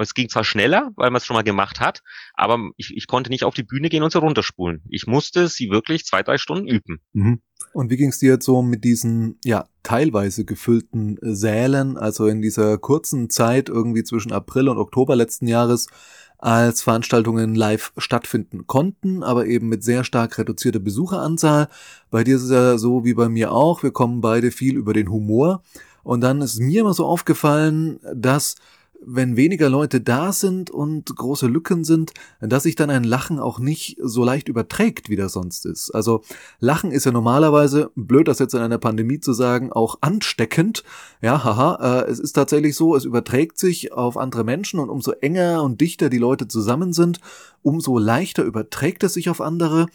Es 0.00 0.14
ging 0.14 0.28
zwar 0.28 0.44
schneller, 0.44 0.90
weil 0.96 1.10
man 1.10 1.18
es 1.18 1.26
schon 1.26 1.34
mal 1.34 1.42
gemacht 1.42 1.80
hat, 1.80 2.02
aber 2.34 2.70
ich, 2.76 2.96
ich 2.96 3.06
konnte 3.06 3.30
nicht 3.30 3.44
auf 3.44 3.54
die 3.54 3.62
Bühne 3.62 3.88
gehen 3.88 4.02
und 4.02 4.12
sie 4.12 4.18
runterspulen. 4.18 4.82
Ich 4.88 5.06
musste 5.06 5.48
sie 5.48 5.70
wirklich 5.70 6.04
zwei, 6.04 6.22
drei 6.22 6.38
Stunden 6.38 6.66
üben. 6.66 7.00
Mhm. 7.12 7.40
Und 7.72 7.90
wie 7.90 7.96
ging 7.96 8.08
es 8.08 8.18
dir 8.18 8.32
jetzt 8.32 8.46
so 8.46 8.62
mit 8.62 8.84
diesen, 8.84 9.38
ja, 9.44 9.66
teilweise 9.82 10.44
gefüllten 10.44 11.18
Sälen, 11.22 11.96
also 11.96 12.26
in 12.26 12.42
dieser 12.42 12.78
kurzen 12.78 13.30
Zeit 13.30 13.68
irgendwie 13.68 14.02
zwischen 14.02 14.32
April 14.32 14.68
und 14.68 14.78
Oktober 14.78 15.16
letzten 15.16 15.46
Jahres, 15.46 15.86
als 16.38 16.80
Veranstaltungen 16.82 17.54
live 17.54 17.92
stattfinden 17.98 18.66
konnten, 18.66 19.22
aber 19.22 19.46
eben 19.46 19.68
mit 19.68 19.84
sehr 19.84 20.04
stark 20.04 20.38
reduzierter 20.38 20.78
Besucheranzahl. 20.78 21.68
Bei 22.10 22.24
dir 22.24 22.36
ist 22.36 22.44
es 22.44 22.50
ja 22.50 22.78
so 22.78 23.04
wie 23.04 23.14
bei 23.14 23.28
mir 23.28 23.52
auch, 23.52 23.82
wir 23.82 23.90
kommen 23.90 24.22
beide 24.22 24.50
viel 24.50 24.76
über 24.76 24.94
den 24.94 25.10
Humor. 25.10 25.62
Und 26.02 26.22
dann 26.22 26.40
ist 26.40 26.58
mir 26.58 26.80
immer 26.80 26.94
so 26.94 27.04
aufgefallen, 27.04 28.00
dass 28.14 28.56
wenn 29.04 29.36
weniger 29.36 29.68
Leute 29.68 30.00
da 30.00 30.32
sind 30.32 30.70
und 30.70 31.14
große 31.14 31.46
Lücken 31.46 31.84
sind, 31.84 32.12
dass 32.40 32.64
sich 32.64 32.76
dann 32.76 32.90
ein 32.90 33.04
Lachen 33.04 33.38
auch 33.38 33.58
nicht 33.58 33.96
so 34.02 34.24
leicht 34.24 34.48
überträgt, 34.48 35.08
wie 35.08 35.16
das 35.16 35.32
sonst 35.32 35.66
ist. 35.66 35.90
Also 35.90 36.22
Lachen 36.58 36.92
ist 36.92 37.06
ja 37.06 37.12
normalerweise, 37.12 37.90
blöd 37.94 38.28
das 38.28 38.38
jetzt 38.38 38.54
in 38.54 38.60
einer 38.60 38.78
Pandemie 38.78 39.20
zu 39.20 39.32
sagen, 39.32 39.72
auch 39.72 39.98
ansteckend. 40.00 40.84
Ja, 41.22 41.42
haha, 41.44 42.02
äh, 42.02 42.10
es 42.10 42.18
ist 42.18 42.32
tatsächlich 42.32 42.76
so, 42.76 42.94
es 42.94 43.04
überträgt 43.04 43.58
sich 43.58 43.92
auf 43.92 44.16
andere 44.16 44.44
Menschen 44.44 44.80
und 44.80 44.90
umso 44.90 45.12
enger 45.12 45.62
und 45.62 45.80
dichter 45.80 46.10
die 46.10 46.18
Leute 46.18 46.48
zusammen 46.48 46.92
sind, 46.92 47.20
umso 47.62 47.98
leichter 47.98 48.42
überträgt 48.44 49.02
es 49.04 49.14
sich 49.14 49.30
auf 49.30 49.40
andere. 49.40 49.86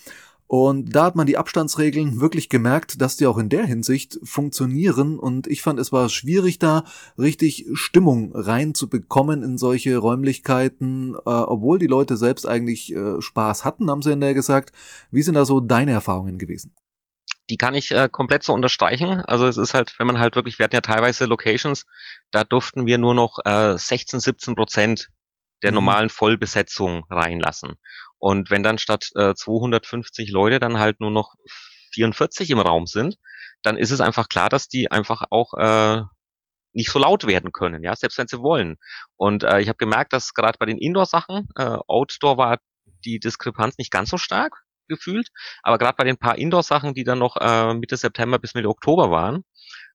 Und 0.47 0.95
da 0.95 1.05
hat 1.05 1.15
man 1.15 1.25
die 1.25 1.37
Abstandsregeln 1.37 2.21
wirklich 2.21 2.49
gemerkt, 2.49 3.01
dass 3.01 3.17
die 3.17 3.25
auch 3.25 3.37
in 3.37 3.49
der 3.49 3.65
Hinsicht 3.65 4.19
funktionieren. 4.23 5.17
Und 5.17 5.47
ich 5.47 5.61
fand, 5.61 5.79
es 5.79 5.91
war 5.91 6.07
schwierig, 6.09 6.59
da 6.59 6.83
richtig 7.17 7.65
Stimmung 7.73 8.31
reinzubekommen 8.35 9.41
in 9.41 9.57
solche 9.57 9.97
Räumlichkeiten, 9.97 11.15
äh, 11.15 11.29
obwohl 11.29 11.79
die 11.79 11.87
Leute 11.87 12.15
selbst 12.15 12.47
eigentlich 12.47 12.93
äh, 12.93 13.21
Spaß 13.21 13.65
hatten, 13.65 13.89
haben 13.89 14.03
sie 14.03 14.11
in 14.11 14.21
der 14.21 14.35
gesagt. 14.35 14.71
Wie 15.09 15.23
sind 15.23 15.33
da 15.33 15.45
so 15.45 15.59
deine 15.59 15.91
Erfahrungen 15.91 16.37
gewesen? 16.37 16.75
die 17.49 17.57
kann 17.57 17.75
ich 17.75 17.91
äh, 17.91 18.09
komplett 18.11 18.43
so 18.43 18.53
unterstreichen. 18.53 19.21
Also 19.21 19.47
es 19.47 19.57
ist 19.57 19.73
halt, 19.73 19.93
wenn 19.99 20.07
man 20.07 20.19
halt 20.19 20.35
wirklich, 20.35 20.57
wir 20.57 20.63
hatten 20.63 20.75
ja 20.75 20.81
teilweise 20.81 21.25
Locations, 21.25 21.85
da 22.31 22.43
durften 22.43 22.85
wir 22.85 22.97
nur 22.97 23.13
noch 23.13 23.37
äh, 23.45 23.77
16, 23.77 24.19
17 24.19 24.55
Prozent 24.55 25.09
der 25.61 25.71
mhm. 25.71 25.75
normalen 25.75 26.09
Vollbesetzung 26.09 27.05
reinlassen. 27.09 27.75
Und 28.25 28.49
wenn 28.49 28.63
dann 28.63 28.79
statt 28.79 29.11
äh, 29.13 29.35
250 29.35 30.31
Leute 30.31 30.59
dann 30.59 30.79
halt 30.79 30.99
nur 30.99 31.11
noch 31.11 31.35
44 31.93 32.49
im 32.49 32.57
Raum 32.57 32.87
sind, 32.87 33.17
dann 33.61 33.77
ist 33.77 33.91
es 33.91 34.01
einfach 34.01 34.29
klar, 34.29 34.49
dass 34.49 34.67
die 34.67 34.89
einfach 34.89 35.25
auch 35.29 35.53
äh, 35.53 36.01
nicht 36.73 36.89
so 36.89 36.97
laut 36.97 37.27
werden 37.27 37.51
können, 37.51 37.83
ja, 37.83 37.95
selbst 37.95 38.17
wenn 38.17 38.27
sie 38.27 38.39
wollen. 38.39 38.77
Und 39.15 39.43
äh, 39.43 39.59
ich 39.59 39.67
habe 39.67 39.77
gemerkt, 39.77 40.11
dass 40.11 40.33
gerade 40.33 40.57
bei 40.57 40.65
den 40.65 40.79
Indoor-Sachen, 40.79 41.49
äh, 41.55 41.77
Outdoor 41.87 42.39
war 42.39 42.57
die 43.05 43.19
Diskrepanz 43.19 43.77
nicht 43.77 43.91
ganz 43.91 44.09
so 44.09 44.17
stark 44.17 44.63
gefühlt, 44.87 45.29
aber 45.61 45.77
gerade 45.77 45.95
bei 45.95 46.03
den 46.03 46.17
paar 46.17 46.39
Indoor-Sachen, 46.39 46.95
die 46.95 47.03
dann 47.03 47.19
noch 47.19 47.37
äh, 47.39 47.75
Mitte 47.75 47.95
September 47.95 48.39
bis 48.39 48.55
Mitte 48.55 48.69
Oktober 48.69 49.11
waren, 49.11 49.43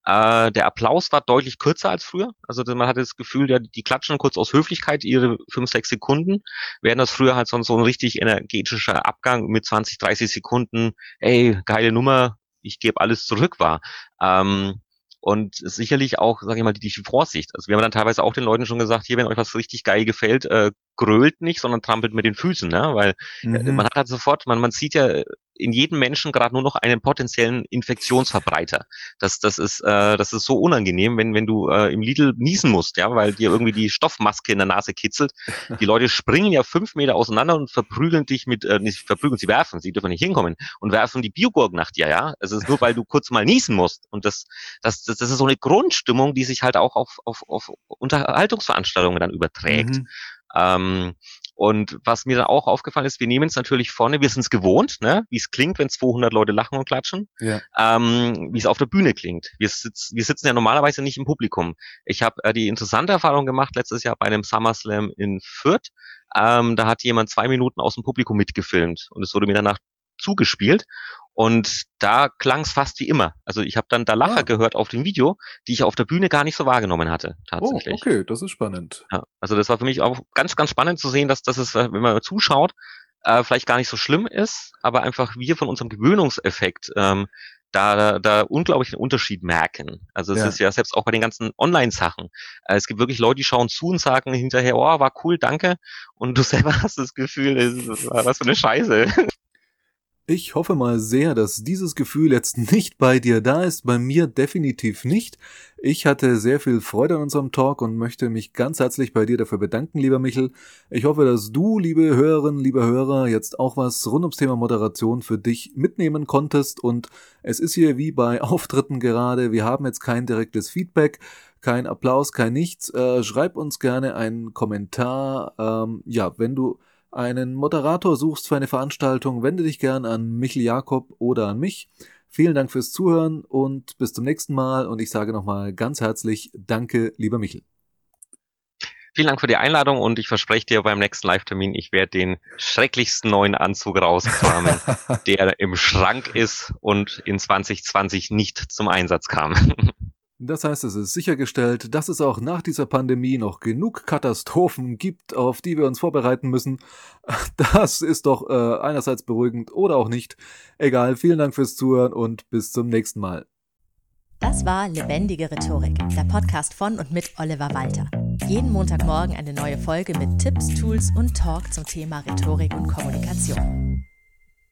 äh, 0.05 0.51
der 0.53 0.67
Applaus 0.67 1.13
war 1.13 1.21
deutlich 1.21 1.59
kürzer 1.59 1.91
als 1.91 2.05
früher. 2.05 2.31
Also 2.47 2.63
man 2.75 2.89
hatte 2.89 3.01
das 3.01 3.17
Gefühl, 3.17 3.51
ja, 3.51 3.59
die 3.59 3.83
klatschen 3.83 4.19
kurz 4.19 4.37
aus 4.37 4.53
Höflichkeit 4.53 5.05
ihre 5.05 5.39
fünf, 5.53 5.71
sechs 5.71 5.89
Sekunden, 5.89 6.43
während 6.83 7.01
das 7.01 7.11
früher 7.11 7.37
halt 7.37 7.49
so, 7.49 7.61
so 7.63 7.77
ein 7.77 7.85
richtig 7.85 8.21
energetischer 8.21 9.07
Abgang 9.07 9.47
mit 9.47 9.65
20, 9.65 9.99
30 9.99 10.31
Sekunden, 10.31 10.93
ey, 11.19 11.61
geile 11.67 11.93
Nummer, 11.93 12.37
ich 12.63 12.79
gebe 12.79 13.01
alles 13.01 13.25
zurück 13.25 13.61
war. 13.61 13.81
Ähm, 14.21 14.81
und 15.21 15.55
sicherlich 15.57 16.19
auch, 16.19 16.41
sage 16.41 16.59
ich 16.59 16.65
mal, 16.65 16.73
die, 16.73 16.81
die 16.81 17.03
Vorsicht. 17.05 17.51
Also 17.55 17.69
wir 17.69 17.77
haben 17.77 17.83
dann 17.83 17.91
teilweise 17.91 18.23
auch 18.23 18.33
den 18.33 18.45
Leuten 18.45 18.65
schon 18.65 18.79
gesagt, 18.79 19.07
hier, 19.07 19.19
wenn 19.19 19.27
euch 19.27 19.37
was 19.37 19.55
richtig 19.55 19.85
geil 19.85 20.07
gefällt, 20.07 20.47
äh, 20.47 20.71
grölt 20.97 21.43
nicht, 21.43 21.61
sondern 21.61 21.83
trampelt 21.83 22.15
mit 22.15 22.25
den 22.25 22.35
Füßen, 22.35 22.71
ne? 22.71 22.95
weil 22.95 23.15
mhm. 23.43 23.75
man 23.75 23.85
hat 23.85 23.97
halt 23.97 24.09
sofort, 24.09 24.47
man, 24.47 24.59
man 24.59 24.71
sieht 24.71 24.95
ja 24.95 25.23
in 25.61 25.73
jedem 25.73 25.99
Menschen 25.99 26.33
gerade 26.33 26.55
nur 26.55 26.63
noch 26.63 26.77
einen 26.77 27.01
potenziellen 27.01 27.65
Infektionsverbreiter. 27.71 28.87
Das, 29.19 29.39
das 29.39 29.59
ist, 29.59 29.81
äh, 29.81 30.17
das 30.17 30.33
ist 30.33 30.45
so 30.45 30.59
unangenehm, 30.59 31.17
wenn, 31.17 31.35
wenn 31.35 31.47
du 31.47 31.69
äh, 31.69 31.93
im 31.93 32.01
Lidl 32.01 32.33
niesen 32.37 32.71
musst, 32.71 32.97
ja, 32.97 33.15
weil 33.15 33.33
dir 33.33 33.51
irgendwie 33.51 33.73
die 33.73 33.91
Stoffmaske 33.91 34.53
in 34.53 34.59
der 34.59 34.67
Nase 34.67 34.95
kitzelt. 34.95 35.33
Die 35.81 35.85
Leute 35.85 36.09
springen 36.09 36.53
ja 36.53 36.63
fünf 36.63 36.95
Meter 36.95 37.15
auseinander 37.15 37.55
und 37.57 37.71
verprügeln 37.71 38.27
dich 38.27 38.47
mit, 38.47 38.65
äh, 38.65 38.79
nicht 38.79 39.07
verprügeln, 39.07 39.39
sie 39.39 39.49
werfen, 39.49 39.81
sie 39.81 39.93
dürfen 39.93 40.11
nicht 40.11 40.23
hinkommen 40.23 40.57
und 40.81 40.93
werfen 40.93 41.23
die 41.23 41.31
Biogurken 41.31 41.77
nach 41.77 41.91
dir, 41.91 42.09
ja. 42.09 42.35
Es 42.41 42.53
ist 42.53 42.69
nur, 42.69 42.81
weil 42.81 42.95
du 42.95 43.05
kurz 43.05 43.31
mal 43.31 43.45
niesen 43.45 43.77
musst. 43.77 44.07
Und 44.11 44.25
das, 44.25 44.47
das, 44.83 45.03
das, 45.05 45.19
das 45.19 45.31
ist 45.31 45.39
so 45.39 45.47
eine 45.47 45.57
Grundstimmung, 45.57 46.35
die 46.35 46.45
sich 46.45 46.63
halt 46.63 46.77
auch 46.77 46.97
auf, 46.97 47.19
auf, 47.25 47.43
auf 47.47 47.71
Unterhaltungsveranstaltungen 47.89 49.21
dann 49.21 49.31
überträgt. 49.31 49.97
Mhm. 49.97 50.07
Ähm, 50.55 51.15
und 51.61 51.99
was 52.07 52.25
mir 52.25 52.39
dann 52.39 52.47
auch 52.47 52.67
aufgefallen 52.67 53.05
ist, 53.05 53.21
wir 53.21 53.27
nehmen 53.27 53.47
es 53.47 53.55
natürlich 53.55 53.91
vorne, 53.91 54.23
wir 54.23 54.31
sind 54.31 54.41
es 54.41 54.49
gewohnt, 54.49 54.97
ne? 55.03 55.27
wie 55.29 55.37
es 55.37 55.51
klingt, 55.51 55.79
wenn 55.79 55.91
200 55.91 56.33
Leute 56.33 56.53
lachen 56.53 56.79
und 56.79 56.87
klatschen, 56.87 57.29
ja. 57.39 57.61
ähm, 57.77 58.49
wie 58.55 58.59
es 58.59 58.65
auf 58.65 58.79
der 58.79 58.87
Bühne 58.87 59.13
klingt. 59.13 59.53
Wir, 59.59 59.69
sitz, 59.69 60.11
wir 60.15 60.25
sitzen 60.25 60.47
ja 60.47 60.55
normalerweise 60.55 61.03
nicht 61.03 61.19
im 61.19 61.27
Publikum. 61.27 61.75
Ich 62.07 62.23
habe 62.23 62.37
äh, 62.45 62.55
die 62.55 62.69
interessante 62.69 63.13
Erfahrung 63.13 63.45
gemacht 63.45 63.77
letztes 63.77 64.05
Jahr 64.05 64.17
bei 64.19 64.25
einem 64.25 64.43
SummerSlam 64.43 65.13
in 65.19 65.39
Fürth. 65.45 65.89
Ähm, 66.35 66.77
da 66.77 66.87
hat 66.87 67.03
jemand 67.03 67.29
zwei 67.29 67.47
Minuten 67.47 67.83
aus 67.83 67.95
dem 67.95 68.05
Publikum 68.05 68.39
mitgefilmt 68.39 69.09
und 69.11 69.23
es 69.23 69.35
wurde 69.35 69.47
mir 69.47 69.53
danach 69.53 69.77
zugespielt. 70.17 70.87
Und 71.33 71.85
da 71.99 72.29
klang 72.29 72.61
es 72.63 72.73
fast 72.73 73.01
wie 73.01 73.09
immer. 73.09 73.35
Also 73.45 73.63
ich 73.63 73.77
habe 73.77 73.87
dann 73.89 74.05
da 74.05 74.15
Lacher 74.15 74.41
ah. 74.41 74.43
gehört 74.43 74.75
auf 74.75 74.89
dem 74.89 75.05
Video, 75.05 75.37
die 75.69 75.73
ich 75.73 75.83
auf 75.83 75.95
der 75.95 76.05
Bühne 76.05 76.29
gar 76.29 76.45
nicht 76.45 76.57
so 76.57 76.67
wahrgenommen 76.67 77.09
hatte, 77.11 77.37
tatsächlich. 77.49 77.95
Oh, 77.95 78.09
okay, 78.09 78.25
das 78.27 78.43
ist 78.43 78.51
spannend. 78.51 79.05
Ja, 79.11 79.23
also 79.41 79.57
das 79.57 79.69
war 79.69 79.79
für 79.79 79.85
mich 79.85 80.01
auch 80.01 80.21
ganz, 80.35 80.57
ganz 80.57 80.71
spannend 80.71 80.99
zu 80.99 81.09
sehen, 81.09 81.29
dass 81.29 81.43
das 81.43 81.57
ist, 81.57 81.75
wenn 81.75 81.91
man 81.93 82.21
zuschaut, 82.21 82.73
äh, 83.23 83.45
vielleicht 83.45 83.67
gar 83.67 83.77
nicht 83.77 83.89
so 83.89 83.97
schlimm 83.97 84.27
ist, 84.27 84.73
aber 84.83 85.03
einfach 85.03 85.37
wir 85.37 85.57
von 85.57 85.69
unserem 85.69 85.89
Gewöhnungseffekt 85.89 86.91
ähm, 86.97 87.27
da, 87.73 88.19
da 88.19 88.43
unglaublich 88.43 88.93
einen 88.93 89.01
Unterschied 89.01 89.43
merken. 89.43 90.07
Also 90.13 90.33
es 90.33 90.41
ja. 90.41 90.49
ist 90.49 90.59
ja 90.59 90.73
selbst 90.73 90.95
auch 90.95 91.05
bei 91.05 91.13
den 91.13 91.21
ganzen 91.21 91.53
Online-Sachen. 91.57 92.29
Äh, 92.65 92.77
es 92.77 92.87
gibt 92.87 92.99
wirklich 92.99 93.19
Leute, 93.19 93.37
die 93.37 93.45
schauen 93.45 93.69
zu 93.69 93.87
und 93.87 94.01
sagen 94.01 94.35
hinterher, 94.35 94.77
oh, 94.77 94.99
war 94.99 95.13
cool, 95.25 95.39
danke. 95.39 95.77
Und 96.15 96.37
du 96.37 96.43
selber 96.73 96.83
hast 96.83 96.99
das 96.99 97.15
Gefühl, 97.15 97.55
das 97.55 98.07
war 98.07 98.25
was 98.25 98.39
für 98.39 98.45
eine 98.45 98.57
Scheiße. 98.57 99.07
Ich 100.33 100.55
hoffe 100.55 100.77
mal 100.77 101.01
sehr, 101.01 101.35
dass 101.35 101.65
dieses 101.65 101.97
Gefühl 101.97 102.31
jetzt 102.31 102.57
nicht 102.73 102.99
bei 102.99 103.19
dir 103.19 103.41
da 103.41 103.65
ist, 103.65 103.85
bei 103.85 103.99
mir 103.99 104.29
definitiv 104.29 105.05
nicht. 105.05 105.39
Ich 105.77 106.07
hatte 106.07 106.37
sehr 106.37 106.61
viel 106.61 106.81
Freude 106.81 107.17
an 107.17 107.23
unserem 107.23 107.51
Talk 107.51 107.83
und 107.83 107.97
möchte 107.97 108.31
mich 108.31 108.53
ganz 108.53 108.79
herzlich 108.79 109.13
bei 109.13 109.27
dir 109.27 109.37
dafür 109.37 109.59
bedanken, 109.59 109.99
lieber 109.99 110.21
Michel. 110.21 110.53
Ich 110.89 111.05
hoffe, 111.05 111.25
dass 111.25 111.51
du, 111.51 111.81
liebe 111.81 112.15
Hörerinnen, 112.15 112.61
liebe 112.61 112.87
Hörer, 112.87 113.27
jetzt 113.27 113.59
auch 113.59 113.77
was 113.77 114.07
rund 114.07 114.23
ums 114.23 114.37
Thema 114.37 114.55
Moderation 114.55 115.21
für 115.23 115.37
dich 115.37 115.73
mitnehmen 115.75 116.29
konntest 116.29 116.79
und 116.79 117.09
es 117.43 117.59
ist 117.59 117.75
hier 117.75 117.99
wie 117.99 118.13
bei 118.13 118.41
Auftritten 118.41 119.01
gerade, 119.01 119.51
wir 119.51 119.65
haben 119.65 119.85
jetzt 119.85 119.99
kein 119.99 120.27
direktes 120.27 120.71
Feedback, 120.71 121.19
kein 121.61 121.89
Applaus, 121.89 122.31
kein 122.31 122.53
nichts. 122.53 122.89
Äh, 122.95 123.25
schreib 123.25 123.57
uns 123.57 123.81
gerne 123.81 124.15
einen 124.15 124.55
Kommentar, 124.55 125.55
ähm, 125.59 126.05
ja, 126.07 126.39
wenn 126.39 126.55
du 126.55 126.79
einen 127.13 127.55
Moderator 127.55 128.17
suchst 128.17 128.49
für 128.49 128.57
eine 128.57 128.67
Veranstaltung, 128.67 129.43
wende 129.43 129.63
dich 129.63 129.79
gern 129.79 130.05
an 130.05 130.37
Michel 130.37 130.63
Jakob 130.63 131.15
oder 131.19 131.49
an 131.49 131.59
mich. 131.59 131.89
Vielen 132.29 132.55
Dank 132.55 132.71
fürs 132.71 132.93
Zuhören 132.93 133.45
und 133.45 133.99
bis 133.99 134.13
zum 134.13 134.25
nächsten 134.25 134.55
Mal. 134.55 134.87
Und 134.87 135.01
ich 135.01 135.11
sage 135.11 135.33
nochmal 135.33 135.73
ganz 135.73 136.01
herzlich 136.01 136.51
Danke, 136.55 137.13
lieber 137.17 137.39
Michel. 137.39 137.63
Vielen 139.13 139.27
Dank 139.27 139.41
für 139.41 139.49
die 139.49 139.57
Einladung 139.57 139.99
und 139.99 140.21
ich 140.21 140.29
verspreche 140.29 140.67
dir 140.67 140.83
beim 140.83 141.01
nächsten 141.01 141.27
Live-Termin, 141.27 141.75
ich 141.75 141.91
werde 141.91 142.11
den 142.11 142.37
schrecklichsten 142.57 143.29
neuen 143.29 143.57
Anzug 143.57 144.01
rauskramen, 144.01 144.81
der 145.27 145.59
im 145.59 145.75
Schrank 145.75 146.35
ist 146.37 146.73
und 146.81 147.21
in 147.25 147.41
2020 147.41 148.31
nicht 148.31 148.71
zum 148.71 148.87
Einsatz 148.87 149.27
kam. 149.27 149.55
Das 150.43 150.65
heißt, 150.65 150.85
es 150.85 150.95
ist 150.95 151.13
sichergestellt, 151.13 151.95
dass 151.95 152.09
es 152.09 152.23
auch 152.23 152.41
nach 152.41 152.63
dieser 152.63 152.87
Pandemie 152.87 153.37
noch 153.37 153.61
genug 153.61 154.07
Katastrophen 154.07 154.97
gibt, 154.97 155.37
auf 155.37 155.61
die 155.61 155.77
wir 155.77 155.87
uns 155.87 156.01
vorbereiten 156.01 156.49
müssen. 156.49 156.79
Das 157.73 158.01
ist 158.01 158.25
doch 158.25 158.49
äh, 158.49 158.81
einerseits 158.81 159.23
beruhigend 159.23 159.73
oder 159.73 159.97
auch 159.97 160.09
nicht. 160.09 160.37
Egal, 160.79 161.17
vielen 161.17 161.39
Dank 161.39 161.55
fürs 161.55 161.77
Zuhören 161.77 162.15
und 162.15 162.49
bis 162.49 162.73
zum 162.73 162.89
nächsten 162.89 163.21
Mal. 163.21 163.47
Das 164.41 164.65
war 164.65 164.89
Lebendige 164.89 165.51
Rhetorik, 165.51 165.99
der 166.17 166.25
Podcast 166.25 166.73
von 166.73 166.99
und 166.99 167.13
mit 167.13 167.31
Oliver 167.39 167.69
Walter. 167.75 168.11
Jeden 168.49 168.73
Montagmorgen 168.73 169.37
eine 169.37 169.53
neue 169.53 169.77
Folge 169.77 170.19
mit 170.19 170.39
Tipps, 170.39 170.69
Tools 170.81 171.11
und 171.15 171.37
Talk 171.37 171.73
zum 171.73 171.85
Thema 171.85 172.21
Rhetorik 172.21 172.75
und 172.75 172.89
Kommunikation. 172.89 174.07